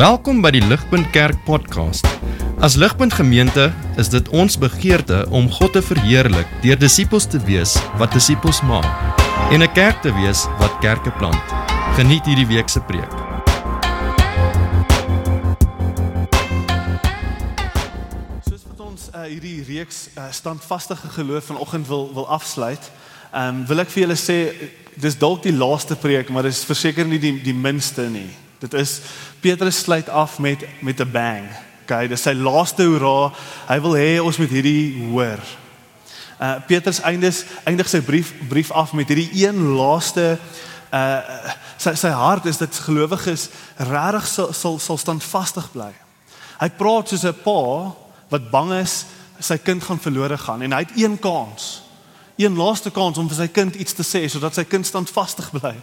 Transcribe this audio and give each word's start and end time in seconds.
Welkom 0.00 0.38
by 0.40 0.48
die 0.54 0.62
Ligpunt 0.64 1.10
Kerk 1.12 1.42
podcast. 1.44 2.06
As 2.64 2.72
Ligpunt 2.80 3.12
Gemeente 3.12 3.66
is 4.00 4.08
dit 4.08 4.30
ons 4.32 4.54
begeerte 4.56 5.26
om 5.28 5.50
God 5.52 5.74
te 5.76 5.82
verheerlik 5.84 6.48
deur 6.62 6.80
disippels 6.80 7.26
te 7.28 7.36
wees 7.44 7.74
wat 8.00 8.16
disippels 8.16 8.62
maak 8.64 8.88
en 9.52 9.60
'n 9.60 9.72
kerk 9.76 10.00
te 10.00 10.08
wees 10.16 10.46
wat 10.56 10.80
kerke 10.80 11.12
plant. 11.20 11.44
Geniet 12.00 12.24
hierdie 12.24 12.48
week 12.48 12.72
se 12.72 12.80
preek. 12.80 13.12
Soos 18.48 18.64
wat 18.72 18.80
ons 18.80 19.12
uh, 19.12 19.28
hierdie 19.28 19.60
reeks 19.68 20.08
uh, 20.16 20.32
standvaste 20.32 20.96
geloof 20.96 21.44
vanoggend 21.44 21.86
wil 21.86 22.08
wil 22.14 22.28
afsluit, 22.28 22.90
um, 23.36 23.66
wil 23.66 23.84
ek 23.84 23.92
vir 23.92 24.08
julle 24.08 24.16
sê 24.16 24.54
dis 24.96 25.18
dalk 25.18 25.42
die 25.42 25.52
laaste 25.52 25.96
preek, 25.96 26.30
maar 26.30 26.48
dis 26.48 26.64
verseker 26.64 27.04
nie 27.04 27.20
die 27.20 27.36
die 27.42 27.54
minste 27.68 28.08
nie. 28.08 28.30
Dit 28.60 28.72
is 28.72 29.00
Petrus 29.40 29.78
sluit 29.78 30.08
af 30.08 30.38
met 30.38 30.64
met 30.80 31.00
'n 31.00 31.10
bang. 31.10 31.48
Okay, 31.82 32.08
dis 32.08 32.22
sy 32.22 32.32
laaste 32.32 32.84
hoera. 32.84 33.32
Hy 33.66 33.80
wil 33.80 33.94
hê 33.96 34.20
ons 34.22 34.36
moet 34.36 34.50
hierdie 34.50 35.02
hoor. 35.10 35.40
Uh 36.40 36.54
Petrus 36.66 37.00
eindig 37.00 37.44
eindig 37.64 37.88
sy 37.88 38.00
brief 38.00 38.34
brief 38.48 38.70
af 38.70 38.92
met 38.92 39.08
hierdie 39.08 39.46
een 39.46 39.74
laaste 39.76 40.38
uh 40.92 41.18
sy 41.76 41.94
sy 41.94 42.08
hart 42.08 42.44
is 42.46 42.58
dat 42.58 42.74
gelowiges 42.74 43.48
regtig 43.76 44.28
sal 44.28 44.52
sal 44.52 44.78
sal 44.78 44.98
standvastig 44.98 45.72
bly. 45.72 45.92
Hy 46.60 46.68
praat 46.68 47.08
soos 47.08 47.24
'n 47.24 47.40
pa 47.42 47.94
wat 48.28 48.50
bang 48.50 48.72
is 48.72 49.06
sy 49.38 49.56
kind 49.56 49.82
gaan 49.82 50.00
verlore 50.00 50.38
gaan 50.38 50.62
en 50.62 50.72
hy 50.72 50.78
het 50.78 50.96
een 50.96 51.18
kans. 51.18 51.82
Een 52.36 52.56
laaste 52.56 52.90
kans 52.90 53.18
om 53.18 53.28
vir 53.28 53.36
sy 53.36 53.48
kind 53.48 53.74
iets 53.74 53.92
te 53.92 54.02
sê 54.02 54.28
sodat 54.28 54.54
sy 54.54 54.64
kind 54.64 54.86
standvastig 54.86 55.50
bly 55.50 55.76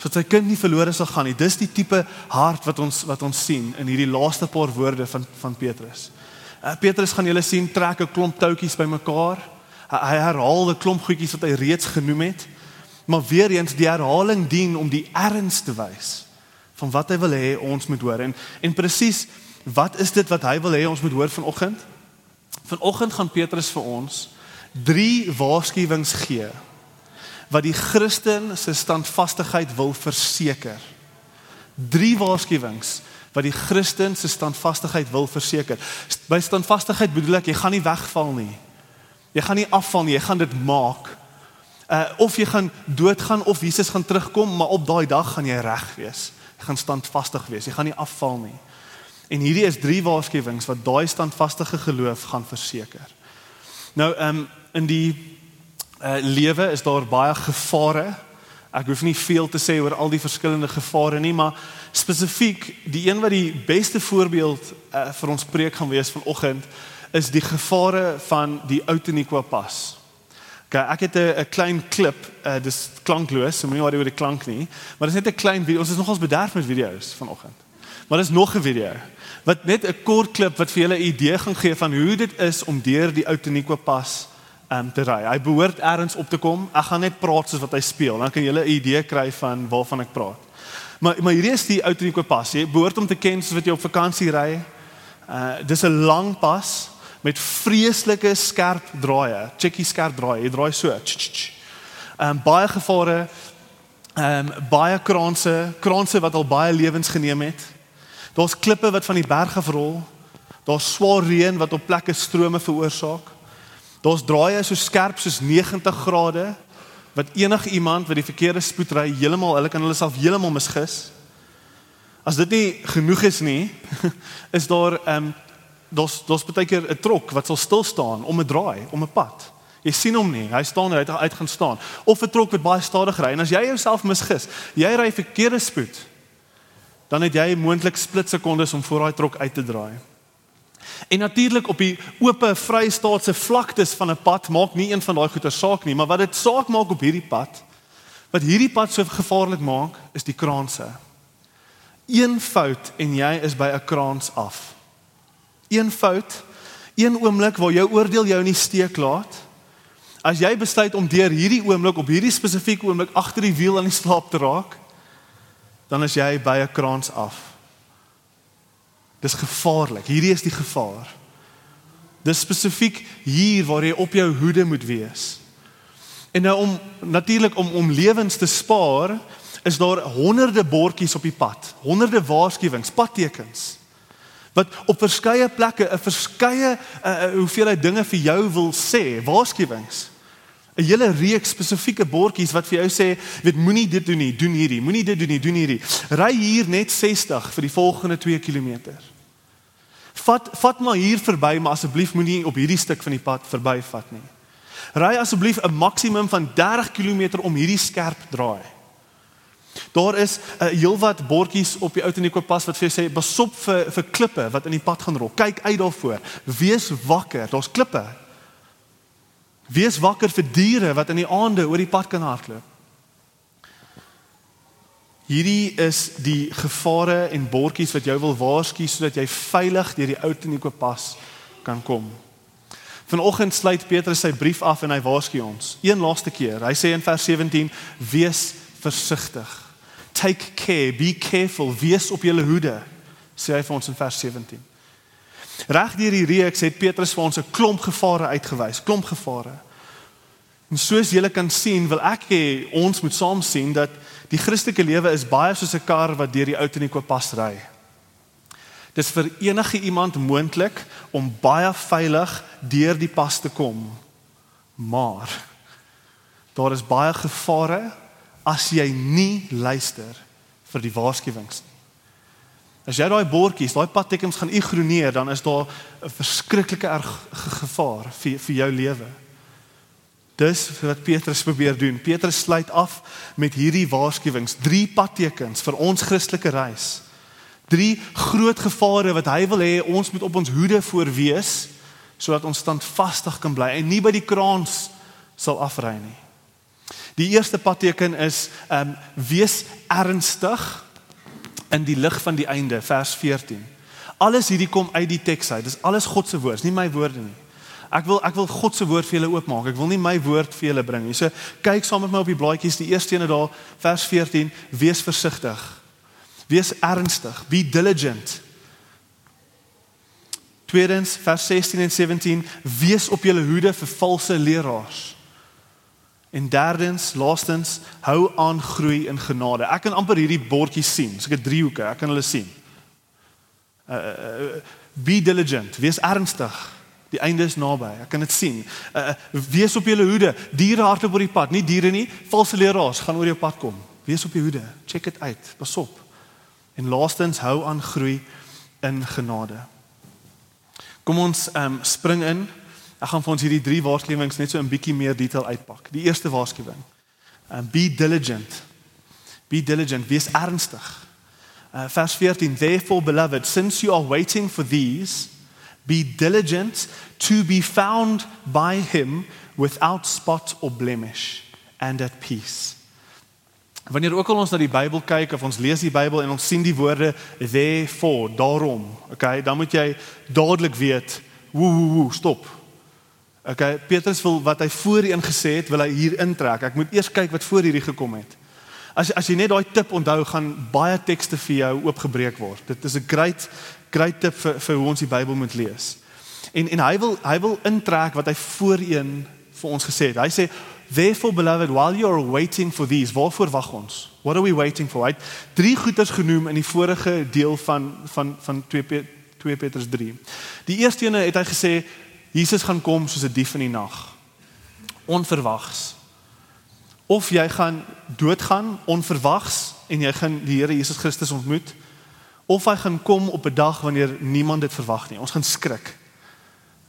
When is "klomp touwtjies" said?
8.12-8.76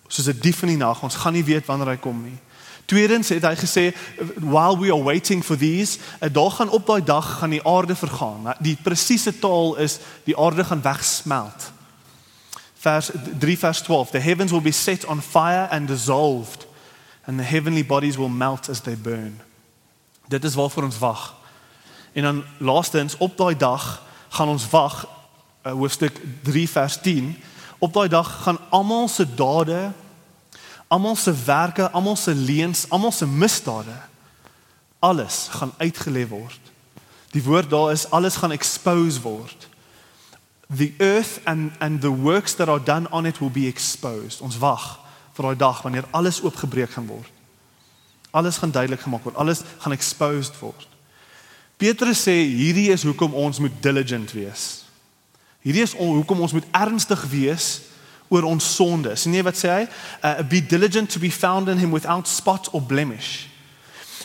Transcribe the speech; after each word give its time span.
Soos 0.07 0.27
'n 0.27 0.39
dief 0.39 0.61
in 0.61 0.67
die 0.67 0.77
nag. 0.77 1.03
Ons 1.03 1.15
gaan 1.15 1.33
nie 1.33 1.43
weet 1.43 1.65
wanneer 1.65 1.87
hy 1.87 1.97
kom 1.97 2.23
nie. 2.23 2.37
Tweedens 2.85 3.29
het 3.29 3.41
hy 3.41 3.55
gesê 3.55 3.95
while 4.35 4.77
we 4.79 4.91
are 4.91 5.03
waiting 5.03 5.45
for 5.45 5.57
these, 5.57 5.97
'n 6.19 6.31
dag 6.31 6.55
gaan 6.55 6.69
op 6.69 6.85
daai 6.85 7.03
dag 7.03 7.37
gaan 7.39 7.49
die 7.49 7.65
aarde 7.67 7.95
vergaan. 7.95 8.53
Die 8.59 8.77
presiese 8.81 9.39
taal 9.39 9.77
is 9.77 9.99
die 10.23 10.37
aarde 10.37 10.63
gaan 10.63 10.81
wegsmelt 10.81 11.71
vers 12.81 13.09
3 13.39 13.57
vers 13.57 13.81
12 13.81 14.09
the 14.09 14.19
heavens 14.19 14.51
will 14.51 14.61
be 14.61 14.71
set 14.71 15.05
on 15.05 15.21
fire 15.21 15.67
and 15.69 15.87
dissolved 15.87 16.67
and 17.25 17.37
the 17.37 17.43
heavenly 17.43 17.85
bodies 17.85 18.17
will 18.17 18.29
melt 18.29 18.69
as 18.69 18.79
they 18.79 18.97
burn. 18.97 19.41
Dit 20.27 20.43
is 20.43 20.55
waarvoor 20.55 20.83
ons 20.83 20.97
wag. 20.99 21.35
En 22.11 22.23
dan 22.23 22.43
laastens 22.57 23.17
op 23.17 23.37
daai 23.37 23.57
dag 23.57 24.03
gaan 24.29 24.47
ons 24.47 24.69
wag 24.69 25.07
uh, 25.63 25.71
hoofstuk 25.71 26.21
3 26.43 26.69
vers 26.69 26.97
10 27.01 27.43
op 27.77 27.93
daai 27.93 28.07
dag 28.07 28.41
gaan 28.41 28.57
almal 28.69 29.07
se 29.07 29.33
dade 29.35 29.91
almal 30.87 31.15
se 31.15 31.33
werke 31.45 31.91
almal 31.91 32.15
se 32.15 32.35
leuns 32.35 32.89
almal 32.89 33.11
se 33.11 33.27
misdade 33.27 33.97
alles 34.99 35.47
gaan 35.49 35.73
uitgelê 35.77 36.27
word. 36.27 36.59
Die 37.31 37.43
woord 37.43 37.69
daar 37.69 37.91
is 37.91 38.09
alles 38.09 38.35
gaan 38.35 38.51
expose 38.51 39.21
word 39.21 39.69
the 40.75 40.93
earth 40.99 41.41
and 41.45 41.71
and 41.79 42.01
the 42.01 42.11
works 42.11 42.55
that 42.55 42.69
are 42.69 42.79
done 42.79 43.07
on 43.11 43.25
it 43.25 43.41
will 43.41 43.49
be 43.49 43.67
exposed. 43.67 44.41
Ons 44.41 44.57
wag 44.57 44.99
vir 45.35 45.45
daai 45.45 45.57
dag 45.57 45.81
wanneer 45.83 46.07
alles 46.11 46.41
oopgebreek 46.41 46.91
gaan 46.95 47.07
word. 47.07 47.31
Alles 48.31 48.57
gaan 48.57 48.71
duidelik 48.71 49.01
gemaak 49.01 49.23
word. 49.23 49.35
Alles 49.35 49.63
gaan 49.77 49.91
exposed 49.91 50.59
word. 50.59 50.87
Petrus 51.77 52.23
sê 52.27 52.35
hierdie 52.45 52.91
is 52.93 53.03
hoekom 53.03 53.33
ons 53.33 53.59
moet 53.59 53.73
diligent 53.81 54.31
wees. 54.31 54.83
Hierdie 55.61 55.83
is 55.83 55.95
hoekom 55.97 56.39
ons 56.41 56.53
moet 56.53 56.67
ernstig 56.71 57.23
wees 57.31 57.81
oor 58.31 58.47
ons 58.47 58.67
sondes. 58.75 59.25
Jy 59.27 59.43
wat 59.43 59.57
sê 59.59 59.71
hy? 59.73 59.87
Uh, 60.23 60.39
be 60.47 60.61
diligent 60.63 61.11
to 61.11 61.19
be 61.19 61.31
found 61.31 61.67
in 61.67 61.81
him 61.81 61.91
without 61.91 62.29
spot 62.31 62.69
or 62.71 62.81
blemish. 62.81 63.49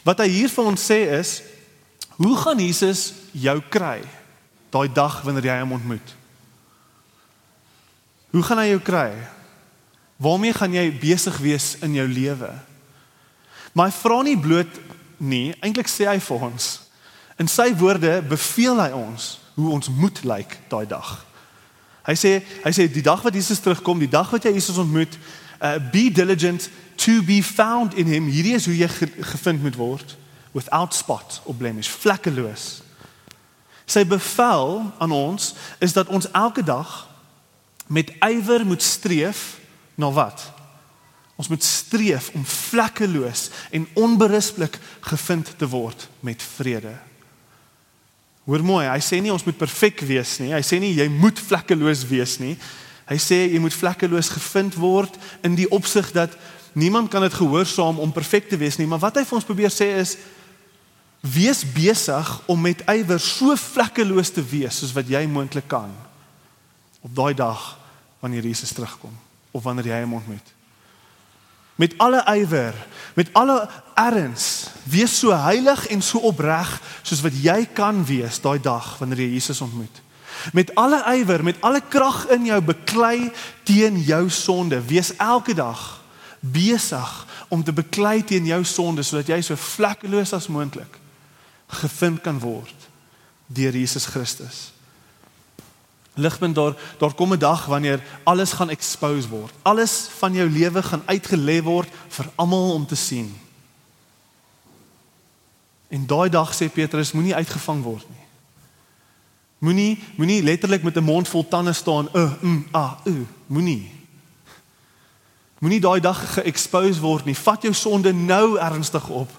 Wat 0.07 0.21
hy 0.23 0.29
hier 0.31 0.53
vir 0.53 0.69
ons 0.71 0.85
sê 0.87 1.01
is, 1.17 1.41
hoe 2.21 2.37
gaan 2.39 2.61
Jesus 2.63 3.09
jou 3.35 3.57
kry 3.73 3.99
daai 4.71 4.87
dag 4.93 5.19
wanneer 5.27 5.51
jy 5.51 5.59
hom 5.65 5.75
ontmoet? 5.81 6.15
Hoe 8.31 8.43
gaan 8.43 8.59
hy 8.59 8.71
jou 8.75 8.81
kry? 8.83 9.11
Waarmee 10.17 10.57
gaan 10.57 10.73
jy 10.73 10.87
besig 11.01 11.37
wees 11.45 11.75
in 11.85 11.95
jou 11.95 12.07
lewe? 12.09 12.51
Hy 13.77 13.91
vra 13.93 14.23
nie 14.25 14.39
bloot 14.41 14.81
nie, 15.21 15.55
eintlik 15.61 15.89
sê 15.89 16.09
hy 16.09 16.19
vir 16.23 16.45
ons. 16.49 16.69
In 17.41 17.49
sy 17.49 17.69
woorde 17.77 18.23
beveel 18.29 18.81
hy 18.81 18.91
ons 18.97 19.37
hoe 19.57 19.73
ons 19.73 19.91
moet 19.93 20.23
lyk 20.25 20.57
daai 20.73 20.87
dag. 20.89 21.11
Hy 22.07 22.15
sê 22.17 22.33
hy 22.65 22.73
sê 22.73 22.87
die 22.93 23.05
dag 23.05 23.23
wat 23.25 23.35
Jesus 23.35 23.61
terugkom, 23.61 24.01
die 24.01 24.11
dag 24.11 24.31
wat 24.33 24.45
jy 24.47 24.55
Jesus 24.57 24.79
ontmoet, 24.81 25.17
uh, 25.61 25.77
be 25.93 26.09
diligent 26.13 26.71
to 26.97 27.23
be 27.27 27.43
found 27.43 27.97
in 27.97 28.09
him. 28.09 28.29
Hierdie 28.31 28.57
is 28.57 28.69
hoe 28.69 28.77
jy 28.77 28.89
ge 28.89 29.11
gevind 29.33 29.65
moet 29.65 29.77
word 29.77 30.17
without 30.57 30.95
spot 30.97 31.41
or 31.45 31.57
blemish, 31.57 31.91
vlekkeloos. 31.93 32.81
Sy 33.87 34.05
bevel 34.09 34.81
aan 34.99 35.13
ons 35.13 35.53
is 35.85 35.93
dat 35.93 36.09
ons 36.09 36.31
elke 36.33 36.65
dag 36.65 37.05
met 37.87 38.13
ywer 38.25 38.67
moet 38.67 38.83
streef 38.83 39.59
na 39.95 40.11
wat? 40.11 40.43
Ons 41.37 41.51
moet 41.53 41.65
streef 41.65 42.31
om 42.35 42.45
vlekkeloos 42.45 43.51
en 43.71 43.89
onberispelik 43.95 44.79
gevind 45.01 45.53
te 45.59 45.69
word 45.69 46.09
met 46.25 46.43
vrede. 46.57 46.95
Hoor 48.47 48.63
mooi, 48.65 48.87
hy 48.89 49.03
sê 49.03 49.21
nie 49.21 49.33
ons 49.35 49.45
moet 49.45 49.59
perfek 49.59 50.01
wees 50.07 50.37
nie. 50.41 50.53
Hy 50.55 50.63
sê 50.65 50.79
nie 50.81 50.95
jy 50.97 51.09
moet 51.13 51.41
vlekkeloos 51.43 52.07
wees 52.09 52.39
nie. 52.41 52.55
Hy 53.07 53.19
sê 53.23 53.43
jy 53.53 53.61
moet 53.63 53.75
vlekkeloos 53.75 54.31
gevind 54.35 54.79
word 54.81 55.19
in 55.47 55.59
die 55.59 55.69
opsig 55.75 56.09
dat 56.15 56.33
niemand 56.79 57.11
kan 57.13 57.25
dit 57.27 57.35
gehoorsaam 57.35 58.01
om 58.03 58.15
perfek 58.15 58.49
te 58.49 58.59
wees 58.61 58.79
nie, 58.81 58.89
maar 58.89 59.03
wat 59.03 59.19
hy 59.19 59.25
vir 59.27 59.39
ons 59.39 59.47
probeer 59.49 59.73
sê 59.73 59.91
is 60.01 60.17
wees 61.27 61.63
besig 61.75 62.33
om 62.51 62.61
met 62.61 62.83
ywer 62.93 63.21
so 63.23 63.55
vlekkeloos 63.59 64.31
te 64.35 64.45
wees 64.47 64.81
soos 64.81 64.95
wat 64.95 65.09
jy 65.11 65.25
moontlik 65.31 65.67
kan 65.71 65.91
op 67.07 67.15
daai 67.15 67.35
dag 67.35 67.79
wanneer 68.19 68.43
Jesus 68.43 68.73
terugkom 68.75 69.15
of 69.51 69.63
wanneer 69.63 69.87
jy 69.93 70.01
hom 70.03 70.19
ontmoet. 70.19 70.55
Met 71.77 71.95
alle 72.03 72.23
ywer, 72.33 72.75
met 73.15 73.31
alle 73.37 73.69
erns, 73.95 74.71
wees 74.89 75.19
so 75.19 75.35
heilig 75.37 75.87
en 75.93 76.03
so 76.03 76.19
opreg 76.25 76.71
soos 77.03 77.23
wat 77.25 77.37
jy 77.37 77.63
kan 77.77 78.03
wees 78.09 78.41
daai 78.43 78.59
dag 78.61 78.97
wanneer 78.99 79.23
jy 79.27 79.37
Jesus 79.37 79.61
ontmoet. 79.65 80.03
Met 80.53 80.73
alle 80.75 80.99
ywer, 81.15 81.45
met 81.45 81.61
alle 81.65 81.81
krag 81.81 82.27
in 82.35 82.49
jou 82.49 82.61
beklei 82.65 83.31
teen 83.69 84.01
jou 84.05 84.27
sonde. 84.31 84.81
Wees 84.89 85.15
elke 85.17 85.55
dag 85.55 85.85
besig 86.41 87.13
om 87.49 87.65
te 87.65 87.73
beklei 87.73 88.25
teen 88.25 88.49
jou 88.49 88.63
sonde 88.65 89.05
sodat 89.07 89.31
jy 89.33 89.41
so 89.45 89.57
vlekkeloos 89.57 90.35
as 90.37 90.51
moontlik 90.53 90.99
gevind 91.83 92.21
kan 92.23 92.39
word 92.39 92.89
deur 93.47 93.75
Jesus 93.75 94.07
Christus. 94.11 94.76
Ligpunt 96.17 96.55
daar 96.55 96.75
daar 96.99 97.15
kom 97.15 97.33
'n 97.33 97.39
dag 97.39 97.67
wanneer 97.67 98.03
alles 98.25 98.53
gaan 98.53 98.71
expose 98.71 99.29
word. 99.29 99.53
Alles 99.63 100.09
van 100.19 100.33
jou 100.33 100.51
lewe 100.51 100.83
gaan 100.83 101.03
uitgelê 101.07 101.63
word 101.63 101.89
vir 102.09 102.31
almal 102.35 102.73
om 102.73 102.87
te 102.87 102.95
sien. 102.95 103.39
En 105.89 106.07
daai 106.07 106.29
dag 106.29 106.55
sê 106.55 106.73
Petrus 106.73 107.13
moenie 107.13 107.35
uitgevang 107.35 107.83
word 107.83 108.09
nie. 108.09 108.25
Moenie 109.59 110.05
moenie 110.17 110.43
letterlik 110.43 110.83
met 110.83 110.97
'n 110.97 111.05
mond 111.05 111.29
vol 111.29 111.49
tande 111.49 111.73
staan, 111.73 112.09
uh, 112.13 112.33
mm, 112.41 112.67
ah, 112.71 112.93
uh, 113.05 113.15
moenie. 113.47 113.93
Moenie 115.59 115.81
daai 115.81 116.01
dag 116.01 116.35
ge-expose 116.35 117.01
word 117.01 117.25
nie. 117.25 117.37
Vat 117.37 117.63
jou 117.63 117.75
sonde 117.75 118.13
nou 118.13 118.59
ernstig 118.59 119.09
op. 119.09 119.31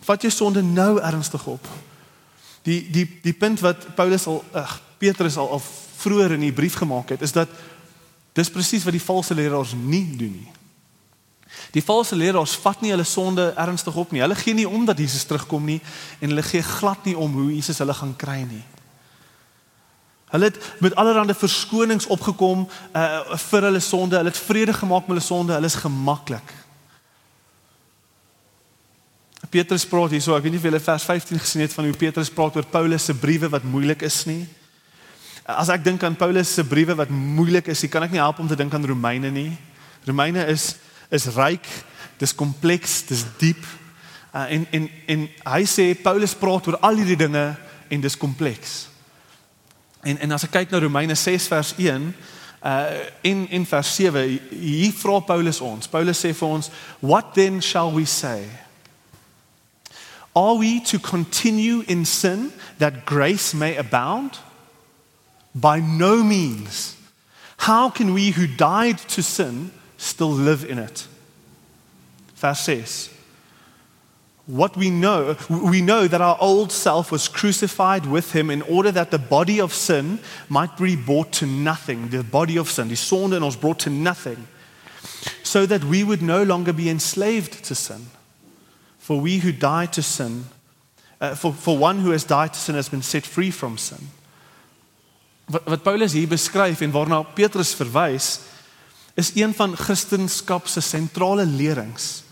Vat 0.00 0.20
jou 0.20 0.32
sonde 0.32 0.62
nou 0.62 1.00
ernstig 1.00 1.46
op. 1.46 1.68
Die 2.62 2.90
die 2.90 3.18
die 3.22 3.32
punt 3.32 3.60
wat 3.60 3.94
Paulus 3.94 4.26
al 4.26 4.44
ag 4.52 4.80
Petrus 5.02 5.36
al 5.40 5.50
al 5.56 5.62
vroeër 6.02 6.36
in 6.36 6.46
die 6.46 6.54
brief 6.54 6.78
gemaak 6.78 7.14
het, 7.14 7.22
is 7.22 7.34
dat 7.34 7.50
dis 8.38 8.50
presies 8.50 8.84
wat 8.86 8.94
die 8.94 9.02
valse 9.02 9.34
leraars 9.34 9.74
nie 9.76 10.06
doen 10.18 10.34
nie. 10.34 10.50
Die 11.74 11.84
valse 11.84 12.16
leraars 12.16 12.54
vat 12.62 12.80
nie 12.80 12.92
hulle 12.94 13.06
sonde 13.06 13.50
ernstig 13.60 13.96
op 13.98 14.12
nie. 14.12 14.22
Hulle 14.24 14.38
gee 14.38 14.56
nie 14.56 14.68
om 14.68 14.86
dat 14.88 14.98
Jesus 14.98 15.26
terugkom 15.28 15.64
nie 15.68 15.80
en 16.20 16.32
hulle 16.32 16.44
gee 16.46 16.62
glad 16.64 17.04
nie 17.08 17.16
om 17.18 17.34
hoe 17.38 17.50
Jesus 17.52 17.82
hulle 17.82 17.96
gaan 17.96 18.14
kry 18.16 18.40
nie. 18.46 18.62
Hulle 20.32 20.48
het 20.48 20.58
met 20.80 20.96
allerlei 20.96 21.36
verskonings 21.36 22.08
opgekom 22.08 22.64
uh 22.96 23.36
vir 23.50 23.68
hulle 23.68 23.82
sonde. 23.84 24.16
Hulle 24.16 24.32
het 24.32 24.44
vrede 24.46 24.72
gemaak 24.72 25.06
met 25.06 25.16
hulle 25.16 25.26
sonde. 25.26 25.52
Hulle 25.52 25.68
is 25.68 25.80
gemaklik. 25.82 26.56
Petrus 29.52 29.84
praat 29.84 30.14
hierso, 30.14 30.32
ek 30.32 30.46
weet 30.46 30.54
nie 30.54 30.62
of 30.62 30.64
julle 30.64 30.80
vers 30.80 31.04
15 31.04 31.40
gesien 31.42 31.66
het 31.66 31.74
van 31.76 31.84
hoe 31.84 31.96
Petrus 32.00 32.30
praat 32.32 32.56
oor 32.56 32.64
Paulus 32.64 33.04
se 33.04 33.12
briewe 33.12 33.50
wat 33.52 33.66
moeilik 33.68 34.00
is 34.08 34.22
nie. 34.24 34.46
As 35.42 35.72
ek 35.74 35.82
dink 35.82 36.02
aan 36.06 36.14
Paulus 36.14 36.52
se 36.54 36.62
briewe 36.64 36.94
wat 36.94 37.10
moeilik 37.10 37.66
is, 37.72 37.82
kan 37.90 38.04
ek 38.06 38.12
nie 38.14 38.22
help 38.22 38.38
om 38.38 38.46
te 38.46 38.56
dink 38.58 38.74
aan 38.74 38.86
Romeine 38.86 39.30
nie. 39.34 39.50
Romeine 40.06 40.46
is 40.46 40.76
is 41.12 41.26
ryk, 41.34 41.66
dis 42.16 42.32
kompleks, 42.32 43.02
dis 43.04 43.24
diep. 43.36 43.64
Uh, 44.32 44.46
en 44.54 44.66
en 44.72 44.86
en 45.06 45.24
hy 45.28 45.64
sê 45.68 45.90
Paulus 45.98 46.32
praat 46.38 46.70
oor 46.70 46.78
al 46.80 47.02
hierdie 47.02 47.18
dinge 47.20 47.42
en 47.92 48.04
dis 48.04 48.16
kompleks. 48.16 48.86
En 50.06 50.16
en 50.22 50.32
as 50.38 50.46
ek 50.46 50.54
kyk 50.54 50.72
na 50.72 50.80
Romeine 50.80 51.18
6 51.18 51.50
vers 51.52 51.74
1 51.76 52.06
uh 52.62 53.02
in 53.26 53.44
in 53.50 53.66
vers 53.66 53.90
7 53.98 54.22
hier 54.54 54.94
vra 54.94 55.18
Paulus 55.26 55.60
ons. 55.60 55.90
Paulus 55.90 56.22
sê 56.22 56.32
vir 56.32 56.48
ons, 56.48 56.70
"What 57.00 57.34
then 57.34 57.60
shall 57.60 57.92
we 57.92 58.06
say? 58.06 58.46
Are 60.34 60.54
we 60.54 60.80
to 60.80 60.98
continue 60.98 61.82
in 61.86 62.06
sin 62.06 62.52
that 62.78 63.04
grace 63.04 63.52
may 63.56 63.76
abound? 63.76 64.38
By 65.54 65.80
no 65.80 66.22
means. 66.22 66.96
How 67.58 67.90
can 67.90 68.14
we 68.14 68.30
who 68.30 68.46
died 68.46 68.98
to 68.98 69.22
sin 69.22 69.70
still 69.96 70.30
live 70.30 70.64
in 70.64 70.78
it?" 70.78 71.06
Vers 72.36 72.60
6 72.60 73.10
what 74.46 74.76
we 74.76 74.90
know, 74.90 75.36
we 75.48 75.80
know 75.80 76.08
that 76.08 76.20
our 76.20 76.36
old 76.40 76.72
self 76.72 77.12
was 77.12 77.28
crucified 77.28 78.06
with 78.06 78.32
him 78.32 78.50
in 78.50 78.62
order 78.62 78.90
that 78.90 79.12
the 79.12 79.18
body 79.18 79.60
of 79.60 79.72
sin 79.72 80.18
might 80.48 80.76
be 80.76 80.96
brought 80.96 81.32
to 81.32 81.46
nothing. 81.46 82.08
The 82.08 82.24
body 82.24 82.58
of 82.58 82.68
sin, 82.68 82.88
die 82.88 82.94
sonde 82.94 83.34
ons 83.34 83.56
brought 83.56 83.78
to 83.80 83.90
nothing. 83.90 84.48
So 85.44 85.64
that 85.66 85.84
we 85.84 86.02
would 86.02 86.22
no 86.22 86.42
longer 86.42 86.72
be 86.72 86.90
enslaved 86.90 87.64
to 87.64 87.74
sin. 87.74 88.06
For 88.98 89.20
we 89.20 89.38
who 89.38 89.52
died 89.52 89.92
to 89.92 90.02
sin, 90.02 90.46
uh, 91.20 91.34
for, 91.34 91.52
for 91.52 91.78
one 91.78 92.00
who 92.00 92.10
has 92.10 92.24
died 92.24 92.52
to 92.54 92.58
sin 92.58 92.74
has 92.74 92.88
been 92.88 93.02
set 93.02 93.24
free 93.24 93.50
from 93.50 93.78
sin. 93.78 94.08
Wat, 95.44 95.62
wat 95.64 95.82
Paulus 95.82 96.12
hier 96.12 96.28
beskryf 96.28 96.80
en 96.80 96.90
waarna 96.90 97.22
Petrus 97.22 97.74
verwys, 97.74 98.40
is 99.14 99.32
een 99.34 99.54
van 99.54 99.76
Christendom 99.76 100.60
se 100.64 100.80
sentrale 100.80 101.46
lerings. 101.46 102.22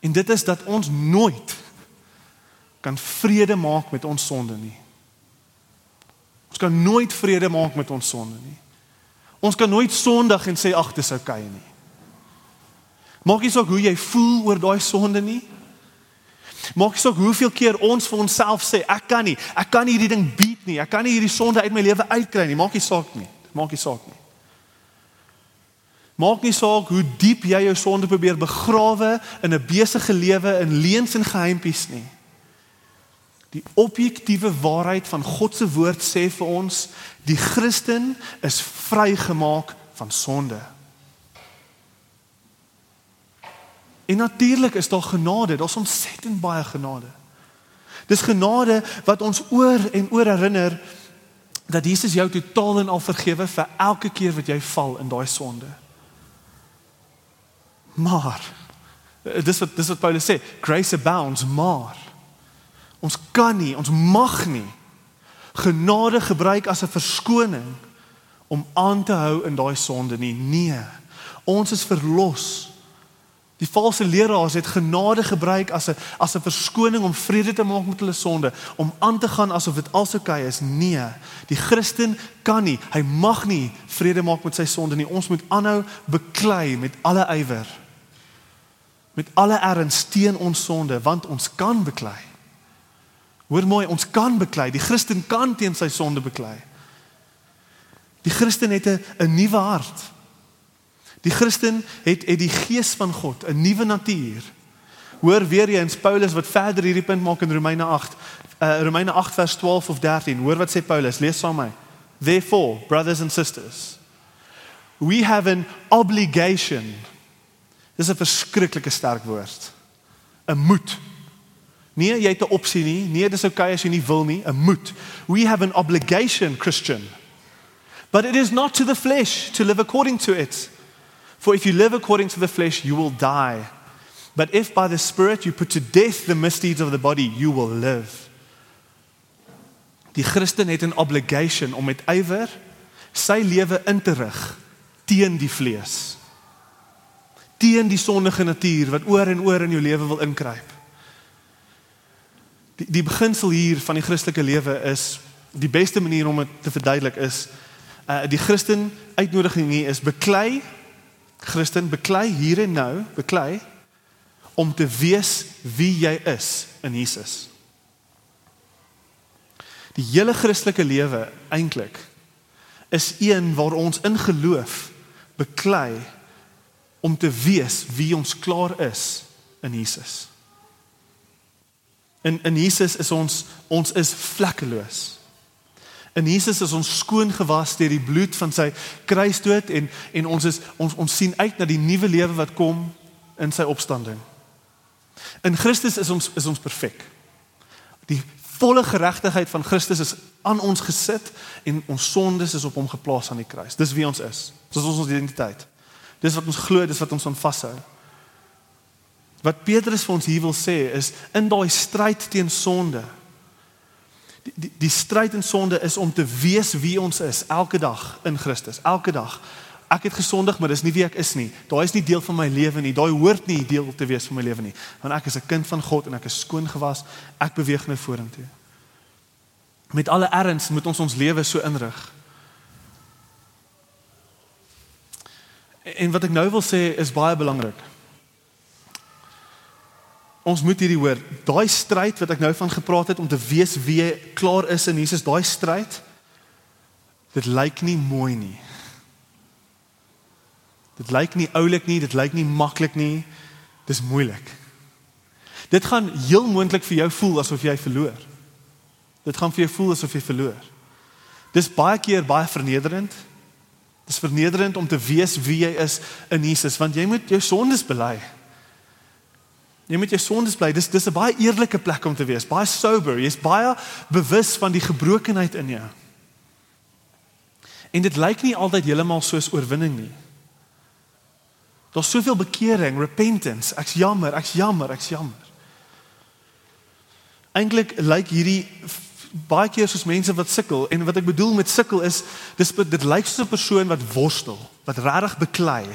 En 0.00 0.12
dit 0.12 0.28
is 0.30 0.44
dat 0.44 0.62
ons 0.64 0.88
nooit 0.90 1.56
kan 2.80 2.98
vrede 2.98 3.56
maak 3.56 3.90
met 3.90 4.04
ons 4.04 4.26
sonde 4.26 4.56
nie. 4.56 4.76
Ons 6.48 6.58
kan 6.58 6.82
nooit 6.82 7.12
vrede 7.12 7.48
maak 7.48 7.74
met 7.74 7.90
ons 7.90 8.08
sonde 8.08 8.36
nie. 8.44 8.58
Ons 9.40 9.56
kan 9.56 9.68
nooit 9.68 9.92
sondig 9.92 10.46
en 10.46 10.56
sê 10.56 10.74
ag 10.76 10.92
dis 10.92 11.10
oukei 11.12 11.40
okay 11.40 11.48
nie. 11.48 11.70
Maak 13.24 13.40
nie 13.40 13.50
saak 13.50 13.70
hoe 13.72 13.80
jy 13.80 13.94
voel 13.96 14.44
oor 14.44 14.60
daai 14.60 14.80
sonde 14.84 15.22
nie. 15.24 15.40
Maak 16.74 16.96
saak 16.96 17.16
hoeveel 17.20 17.50
keer 17.50 17.76
ons 17.84 18.08
vir 18.08 18.18
onsself 18.18 18.64
sê 18.64 18.82
ek 18.88 19.08
kan 19.08 19.24
nie, 19.24 19.36
ek 19.54 19.70
kan 19.70 19.86
nie 19.86 19.98
hierdie 19.98 20.16
ding 20.16 20.24
beat 20.36 20.66
nie, 20.66 20.80
ek 20.80 20.90
kan 20.90 21.04
nie 21.04 21.12
hierdie 21.16 21.32
sonde 21.32 21.62
uit 21.62 21.72
my 21.72 21.84
lewe 21.84 22.08
uitkry 22.08 22.46
nie. 22.48 22.58
Maak 22.58 22.72
nie 22.72 22.84
saak 22.84 23.14
nie. 23.14 23.28
Maak 23.52 23.70
nie 23.70 23.80
saak 23.80 24.06
nie. 24.08 24.20
Maak 26.14 26.42
nie 26.46 26.54
saak 26.54 26.90
hoe 26.94 27.02
diep 27.18 27.44
jy 27.50 27.64
jou 27.66 27.74
sonde 27.78 28.06
probeer 28.06 28.36
begrawe 28.38 29.20
in 29.42 29.54
'n 29.54 29.66
besige 29.66 30.12
lewe 30.12 30.60
in 30.60 30.80
leuns 30.80 31.14
en 31.14 31.24
geheimpies 31.24 31.88
nie. 31.88 32.06
Die 33.50 33.62
objektiewe 33.74 34.50
waarheid 34.60 35.08
van 35.08 35.22
God 35.22 35.54
se 35.54 35.66
woord 35.70 36.02
sê 36.02 36.30
vir 36.30 36.46
ons, 36.46 36.88
die 37.22 37.36
Christen 37.36 38.16
is 38.42 38.60
vrygemaak 38.60 39.74
van 39.94 40.10
sonde. 40.10 40.73
En 44.06 44.16
natuurlik 44.16 44.74
is 44.74 44.88
daar 44.88 45.02
genade, 45.02 45.56
daar's 45.56 45.76
ontsettend 45.76 46.40
baie 46.40 46.64
genade. 46.64 47.06
Dis 48.06 48.20
genade 48.20 48.82
wat 49.04 49.22
ons 49.22 49.42
oor 49.50 49.80
en 49.92 50.10
oor 50.10 50.26
herinner 50.26 50.80
dat 51.66 51.84
Jesus 51.84 52.12
jou 52.12 52.28
totaal 52.30 52.78
en 52.78 52.88
al 52.88 53.00
vergewe 53.00 53.46
vir 53.46 53.68
elke 53.76 54.10
keer 54.10 54.34
wat 54.34 54.46
jy 54.46 54.60
val 54.60 54.98
in 55.00 55.08
daai 55.08 55.26
sonde. 55.26 55.68
Maar 57.94 58.40
dis 59.44 59.58
wat 59.58 59.76
dis 59.76 59.88
wat 59.88 59.98
Paulus 59.98 60.26
sê, 60.28 60.40
grace 60.60 60.96
abounds, 60.96 61.46
maar 61.46 61.96
ons 63.00 63.16
kan 63.32 63.56
nie, 63.56 63.76
ons 63.76 63.90
mag 63.90 64.44
nie 64.46 64.68
genade 65.54 66.20
gebruik 66.20 66.66
as 66.66 66.82
'n 66.82 66.90
verskoning 66.90 67.74
om 68.46 68.66
aan 68.72 69.04
te 69.04 69.12
hou 69.12 69.44
in 69.44 69.54
daai 69.54 69.74
sonde 69.74 70.18
nie. 70.18 70.34
Nee. 70.34 70.84
Ons 71.44 71.72
is 71.72 71.82
verlos. 71.82 72.73
Die 73.64 73.70
valse 73.70 74.04
leraars 74.04 74.58
het 74.58 74.66
genade 74.66 75.24
gebruik 75.24 75.70
as 75.72 75.88
'n 75.88 75.96
as 76.18 76.34
'n 76.36 76.44
verskoning 76.44 77.02
om 77.04 77.14
vrede 77.14 77.52
te 77.52 77.64
maak 77.64 77.86
met 77.86 78.00
hulle 78.00 78.12
sonde, 78.12 78.52
om 78.76 78.92
aan 78.98 79.18
te 79.18 79.28
gaan 79.28 79.52
asof 79.52 79.74
dit 79.74 79.92
alsoos 79.92 80.20
oukei 80.20 80.46
is. 80.46 80.60
Nee, 80.60 81.06
die 81.46 81.56
Christen 81.56 82.18
kan 82.42 82.64
nie, 82.64 82.78
hy 82.92 83.00
mag 83.00 83.46
nie 83.46 83.72
vrede 83.86 84.22
maak 84.22 84.44
met 84.44 84.54
sy 84.54 84.64
sonde 84.64 84.96
nie. 84.96 85.08
Ons 85.08 85.28
moet 85.28 85.42
aanhou 85.48 85.84
beklei 86.04 86.76
met 86.76 86.92
alle 87.02 87.26
ywer 87.36 87.66
met 89.14 89.30
alle 89.34 89.58
erns 89.58 90.04
teen 90.04 90.36
ons 90.36 90.64
sonde 90.64 91.00
want 91.00 91.26
ons 91.26 91.50
kan 91.54 91.82
beklei. 91.82 92.18
Hoor 93.46 93.66
mooi, 93.66 93.86
ons 93.86 94.10
kan 94.10 94.38
beklei. 94.38 94.70
Die 94.70 94.82
Christen 94.82 95.22
kan 95.26 95.54
teen 95.54 95.74
sy 95.74 95.88
sonde 95.88 96.20
beklei. 96.20 96.56
Die 98.24 98.32
Christen 98.32 98.70
het 98.70 98.86
'n 98.86 99.04
'n 99.18 99.34
nuwe 99.34 99.56
hart. 99.56 100.12
Die 101.24 101.32
Christen 101.32 101.80
het 102.04 102.26
het 102.28 102.38
die 102.38 102.52
gees 102.52 102.92
van 102.94 103.12
God, 103.12 103.44
'n 103.48 103.60
nuwe 103.60 103.84
natuur. 103.84 104.42
Hoor 105.20 105.48
weer 105.48 105.68
eens 105.68 105.96
Paulus 105.96 106.32
wat 106.32 106.46
verder 106.46 106.84
hierdie 106.84 107.02
punt 107.02 107.22
maak 107.22 107.40
in 107.40 107.52
Romeine 107.52 107.84
8. 107.84 108.12
Uh 108.60 108.82
Romeine 108.82 109.12
8 109.12 109.34
vers 109.34 109.54
12 109.54 109.88
of 109.88 109.98
13. 109.98 110.38
Hoor 110.38 110.56
wat 110.56 110.70
sê 110.76 110.84
Paulus, 110.84 111.18
lees 111.18 111.38
saam 111.38 111.56
met 111.56 111.66
my. 111.66 111.72
Therefore, 112.20 112.78
brothers 112.86 113.20
and 113.20 113.32
sisters, 113.32 113.98
we 114.98 115.24
have 115.24 115.50
an 115.50 115.66
obligation 115.88 116.94
Dis 117.94 118.08
'n 118.08 118.16
verskriklike 118.16 118.90
sterk 118.90 119.24
woord. 119.24 119.72
'n 120.46 120.58
Moed. 120.58 120.98
Nee, 121.92 122.20
jy 122.20 122.28
het 122.28 122.40
'n 122.40 122.50
opsie 122.50 122.84
nie. 122.84 123.04
Nee, 123.04 123.28
dis 123.28 123.44
okay 123.44 123.72
as 123.72 123.82
jy 123.82 123.88
nie 123.88 124.02
wil 124.02 124.24
nie, 124.24 124.42
'n 124.44 124.56
moet. 124.56 124.92
We 125.26 125.46
have 125.46 125.62
an 125.62 125.74
obligation, 125.74 126.58
Christian. 126.58 127.02
But 128.10 128.24
it 128.24 128.34
is 128.34 128.50
not 128.50 128.74
to 128.74 128.84
the 128.84 128.94
flesh 128.94 129.50
to 129.50 129.64
live 129.64 129.80
according 129.80 130.20
to 130.20 130.32
it. 130.32 130.70
For 131.44 131.54
if 131.54 131.66
you 131.66 131.74
live 131.74 131.92
according 131.92 132.28
to 132.28 132.40
the 132.40 132.48
flesh, 132.48 132.86
you 132.86 132.96
will 132.96 133.10
die. 133.10 133.66
But 134.34 134.54
if 134.54 134.72
by 134.72 134.88
the 134.88 134.96
Spirit 134.96 135.44
you 135.44 135.52
put 135.52 135.68
to 135.70 135.80
death 135.80 136.24
the 136.24 136.34
misdeeds 136.34 136.80
of 136.80 136.90
the 136.90 136.96
body, 136.98 137.24
you 137.36 137.50
will 137.50 137.68
live. 137.68 138.30
Die 140.12 140.24
Christen 140.24 140.68
het 140.68 140.80
'n 140.82 140.96
obligation 140.96 141.74
om 141.74 141.84
met 141.84 142.02
ywer 142.06 142.48
sy 143.12 143.42
lewe 143.44 143.82
in 143.84 144.02
te 144.02 144.12
rig 144.12 144.58
teen 145.04 145.36
die 145.36 145.50
vlees. 145.50 146.16
Teen 147.56 147.88
die 147.88 147.98
sondige 147.98 148.44
natuur 148.44 148.90
wat 148.90 149.06
oor 149.06 149.26
en 149.26 149.40
oor 149.40 149.60
in 149.60 149.70
jou 149.70 149.82
lewe 149.82 150.06
wil 150.06 150.18
inkruip. 150.18 150.72
Die 152.76 152.86
die 152.88 153.02
beginsel 153.02 153.50
hier 153.50 153.76
van 153.80 153.94
die 153.94 154.04
Christelike 154.04 154.42
lewe 154.42 154.80
is 154.80 155.20
die 155.50 155.68
beste 155.68 156.00
manier 156.00 156.26
om 156.26 156.36
dit 156.36 156.48
te 156.60 156.70
verduidelik 156.70 157.16
is 157.16 157.48
uh 158.08 158.24
die 158.28 158.38
Christen 158.38 158.92
uitnodiging 159.14 159.70
hier 159.70 159.88
is 159.88 160.00
beklei 160.00 160.62
Christen 161.44 161.88
beklei 161.88 162.28
hier 162.32 162.62
en 162.62 162.72
nou 162.72 163.04
beklei 163.14 163.60
om 164.54 164.74
te 164.74 164.86
wees 164.86 165.44
wie 165.62 165.92
jy 166.04 166.14
is 166.30 166.66
in 166.86 166.94
Jesus. 166.94 167.48
Die 169.94 170.04
hele 170.12 170.34
Christelike 170.34 170.84
lewe 170.84 171.28
eintlik 171.54 171.98
is 172.94 173.14
een 173.18 173.54
waar 173.54 173.72
ons 173.72 174.00
in 174.06 174.18
geloof 174.18 174.90
beklei 175.36 175.98
om 177.00 177.16
te 177.18 177.30
wees 177.30 177.84
wie 177.96 178.14
ons 178.16 178.38
klaar 178.38 178.80
is 178.80 179.24
in 179.62 179.74
Jesus. 179.74 180.28
In 182.22 182.42
in 182.42 182.56
Jesus 182.56 182.96
is 182.96 183.10
ons 183.10 183.44
ons 183.68 183.92
is 183.92 184.14
vlekkeloos. 184.14 185.13
In 186.14 186.26
Jesus 186.26 186.60
is 186.60 186.72
ons 186.72 186.98
skoon 186.98 187.32
gewas 187.32 187.76
deur 187.76 187.90
die 187.90 188.02
bloed 188.02 188.36
van 188.38 188.52
sy 188.54 188.68
kruisdood 189.10 189.70
en 189.74 189.88
en 190.12 190.26
ons 190.26 190.44
is 190.44 190.60
ons 190.76 190.94
ons 190.94 191.16
sien 191.16 191.34
uit 191.36 191.58
na 191.58 191.66
die 191.66 191.78
nuwe 191.78 192.08
lewe 192.08 192.36
wat 192.38 192.54
kom 192.54 192.86
in 193.42 193.52
sy 193.52 193.66
opstanding. 193.66 194.20
In 195.42 195.58
Christus 195.58 195.98
is 195.98 196.10
ons 196.10 196.30
is 196.38 196.46
ons 196.46 196.62
perfek. 196.62 197.02
Die 198.06 198.20
volle 198.58 198.84
geregtigheid 198.86 199.50
van 199.50 199.64
Christus 199.66 200.00
is 200.00 200.14
aan 200.42 200.60
ons 200.60 200.84
gesit 200.86 201.32
en 201.66 201.82
ons 201.86 202.10
sondes 202.12 202.54
is 202.54 202.64
op 202.64 202.78
hom 202.78 202.88
geplaas 202.88 203.30
aan 203.30 203.42
die 203.42 203.48
kruis. 203.48 203.74
Dis 203.74 203.92
wie 203.92 204.06
ons 204.06 204.22
is. 204.22 204.52
Dis 204.70 204.86
ons 204.86 205.08
identiteit. 205.08 205.66
Dis 206.22 206.38
wat 206.38 206.46
ons 206.46 206.62
glo, 206.68 206.86
dis 206.86 207.02
wat 207.02 207.12
ons 207.12 207.26
vashou. 207.40 207.74
Wat 209.44 209.64
Petrus 209.66 210.06
vir 210.06 210.14
ons 210.14 210.30
hier 210.30 210.40
wil 210.46 210.54
sê 210.56 210.78
is 210.96 211.10
in 211.36 211.50
daai 211.50 211.68
stryd 211.68 212.30
teen 212.30 212.50
sonde. 212.50 213.02
Die 214.44 214.52
die, 214.54 214.72
die 214.78 214.92
stryd 214.92 215.34
in 215.34 215.42
sonde 215.42 215.80
is 215.80 215.96
om 215.96 216.12
te 216.12 216.24
wees 216.24 216.74
wie 216.76 217.00
ons 217.00 217.20
is 217.24 217.46
elke 217.46 217.78
dag 217.78 218.18
in 218.28 218.38
Christus. 218.38 218.80
Elke 218.82 219.12
dag. 219.12 219.40
Ek 219.88 220.02
het 220.08 220.16
gesondig, 220.16 220.58
maar 220.58 220.68
dis 220.72 220.82
nie 220.84 220.92
wie 220.92 221.04
ek 221.04 221.16
is 221.20 221.34
nie. 221.38 221.50
Daai 221.68 221.84
is 221.84 221.94
nie 221.94 222.02
deel 222.04 222.20
van 222.24 222.36
my 222.36 222.48
lewe 222.52 222.82
nie. 222.84 222.92
Daai 222.92 223.12
hoort 223.12 223.46
nie 223.46 223.62
deel 223.68 223.88
te 223.96 224.06
wees 224.08 224.26
van 224.28 224.36
my 224.36 224.44
lewe 224.44 224.68
nie. 224.68 224.74
Want 225.00 225.14
ek 225.14 225.30
is 225.32 225.36
'n 225.36 225.46
kind 225.46 225.66
van 225.66 225.82
God 225.82 226.06
en 226.06 226.14
ek 226.14 226.24
is 226.24 226.40
skoon 226.40 226.68
gewas. 226.68 227.04
Ek 227.38 227.54
beweeg 227.54 227.86
nou 227.86 227.96
vorentoe. 227.96 228.44
Met 229.92 230.08
alle 230.08 230.28
erns 230.28 230.68
moet 230.68 230.86
ons 230.86 231.00
ons 231.00 231.14
lewe 231.14 231.42
so 231.42 231.60
inrig. 231.60 232.12
En 235.82 236.10
wat 236.10 236.24
ek 236.24 236.30
nou 236.30 236.50
wil 236.50 236.62
sê 236.62 236.96
is 236.98 237.12
baie 237.12 237.36
belangrik 237.36 237.93
ons 240.44 240.62
moet 240.62 240.80
hierdie 240.80 241.00
hoor. 241.00 241.20
Daai 241.48 241.66
stryd 241.72 242.20
wat 242.20 242.34
ek 242.36 242.42
nou 242.42 242.52
van 242.54 242.70
gepraat 242.70 243.14
het 243.14 243.20
om 243.22 243.28
te 243.28 243.40
weet 243.40 243.78
wie 243.86 244.00
jy 244.02 244.10
klaar 244.36 244.68
is 244.72 244.86
in 244.92 245.00
Jesus, 245.00 245.24
daai 245.24 245.42
stryd 245.44 246.02
dit 247.34 247.48
lyk 247.50 247.80
nie 247.82 247.96
mooi 247.98 248.36
nie. 248.38 248.58
Dit 251.00 251.10
lyk 251.10 251.34
nie 251.34 251.48
oulik 251.58 251.88
nie, 251.90 251.98
dit 251.98 252.12
lyk 252.14 252.36
nie 252.36 252.44
maklik 252.46 252.94
nie. 252.94 253.24
Dis 253.88 253.98
moeilik. 254.04 254.52
Dit 255.72 255.84
gaan 255.90 256.12
heel 256.28 256.46
moontlik 256.46 256.84
vir 256.86 257.02
jou 257.02 257.08
voel 257.18 257.40
asof 257.42 257.64
jy 257.66 257.74
verloor. 257.80 258.14
Dit 259.26 259.40
gaan 259.40 259.52
vir 259.52 259.64
jou 259.64 259.72
voel 259.80 259.96
asof 259.96 260.14
jy 260.14 260.22
verloor. 260.22 260.70
Dis 261.54 261.70
baie 261.72 261.98
keer 261.98 262.22
baie 262.26 262.46
vernederend. 262.50 263.12
Dis 264.06 264.20
vernederend 264.22 264.76
om 264.76 264.86
te 264.86 265.00
weet 265.00 265.34
wie 265.46 265.62
jy 265.64 265.72
is 265.82 265.98
in 266.34 266.44
Jesus 266.44 266.78
want 266.78 266.94
jy 266.94 267.08
moet 267.10 267.30
jou 267.32 267.40
sondes 267.42 267.82
bely. 267.86 268.16
Jy 269.86 269.98
moet 270.00 270.14
jou 270.14 270.20
sondes 270.20 270.56
bly. 270.56 270.72
Dis 270.72 270.88
dis 270.88 271.06
'n 271.06 271.12
baie 271.12 271.34
eerlike 271.38 271.78
plek 271.78 272.04
om 272.04 272.14
te 272.14 272.24
wees. 272.24 272.46
Baie 272.46 272.66
sober. 272.66 273.20
Jy's 273.20 273.40
baie 273.40 273.76
bewus 274.08 274.56
van 274.56 274.72
die 274.72 274.80
gebrokenheid 274.80 275.54
in 275.54 275.68
jou. 275.68 275.88
En 277.90 278.02
dit 278.02 278.16
lyk 278.16 278.42
nie 278.42 278.56
altyd 278.56 278.84
heeltemal 278.84 279.22
soos 279.22 279.52
oorwinning 279.52 279.96
nie. 279.98 280.12
Daar's 281.92 282.10
soveel 282.10 282.36
bekering, 282.36 282.98
repentance. 282.98 283.74
Ek's 283.74 283.92
jammer, 283.92 284.34
ek's 284.34 284.52
jammer, 284.52 284.90
ek's 284.90 285.08
jammer. 285.08 285.38
Eintlik 287.52 287.92
lyk 287.96 288.28
hierdie 288.28 288.66
baie 289.48 289.68
keer 289.68 289.88
soos 289.88 290.04
mense 290.04 290.34
wat 290.34 290.50
sukkel 290.50 290.88
en 290.88 291.04
wat 291.04 291.16
ek 291.16 291.26
bedoel 291.26 291.54
met 291.54 291.70
sukkel 291.70 292.02
is 292.06 292.22
dis 292.58 292.72
dit 292.74 293.04
lyk 293.04 293.26
soos 293.26 293.46
'n 293.46 293.50
persoon 293.50 293.88
wat 293.88 294.02
worstel, 294.14 294.58
wat 294.84 294.98
regtig 294.98 295.38
beklei. 295.38 295.86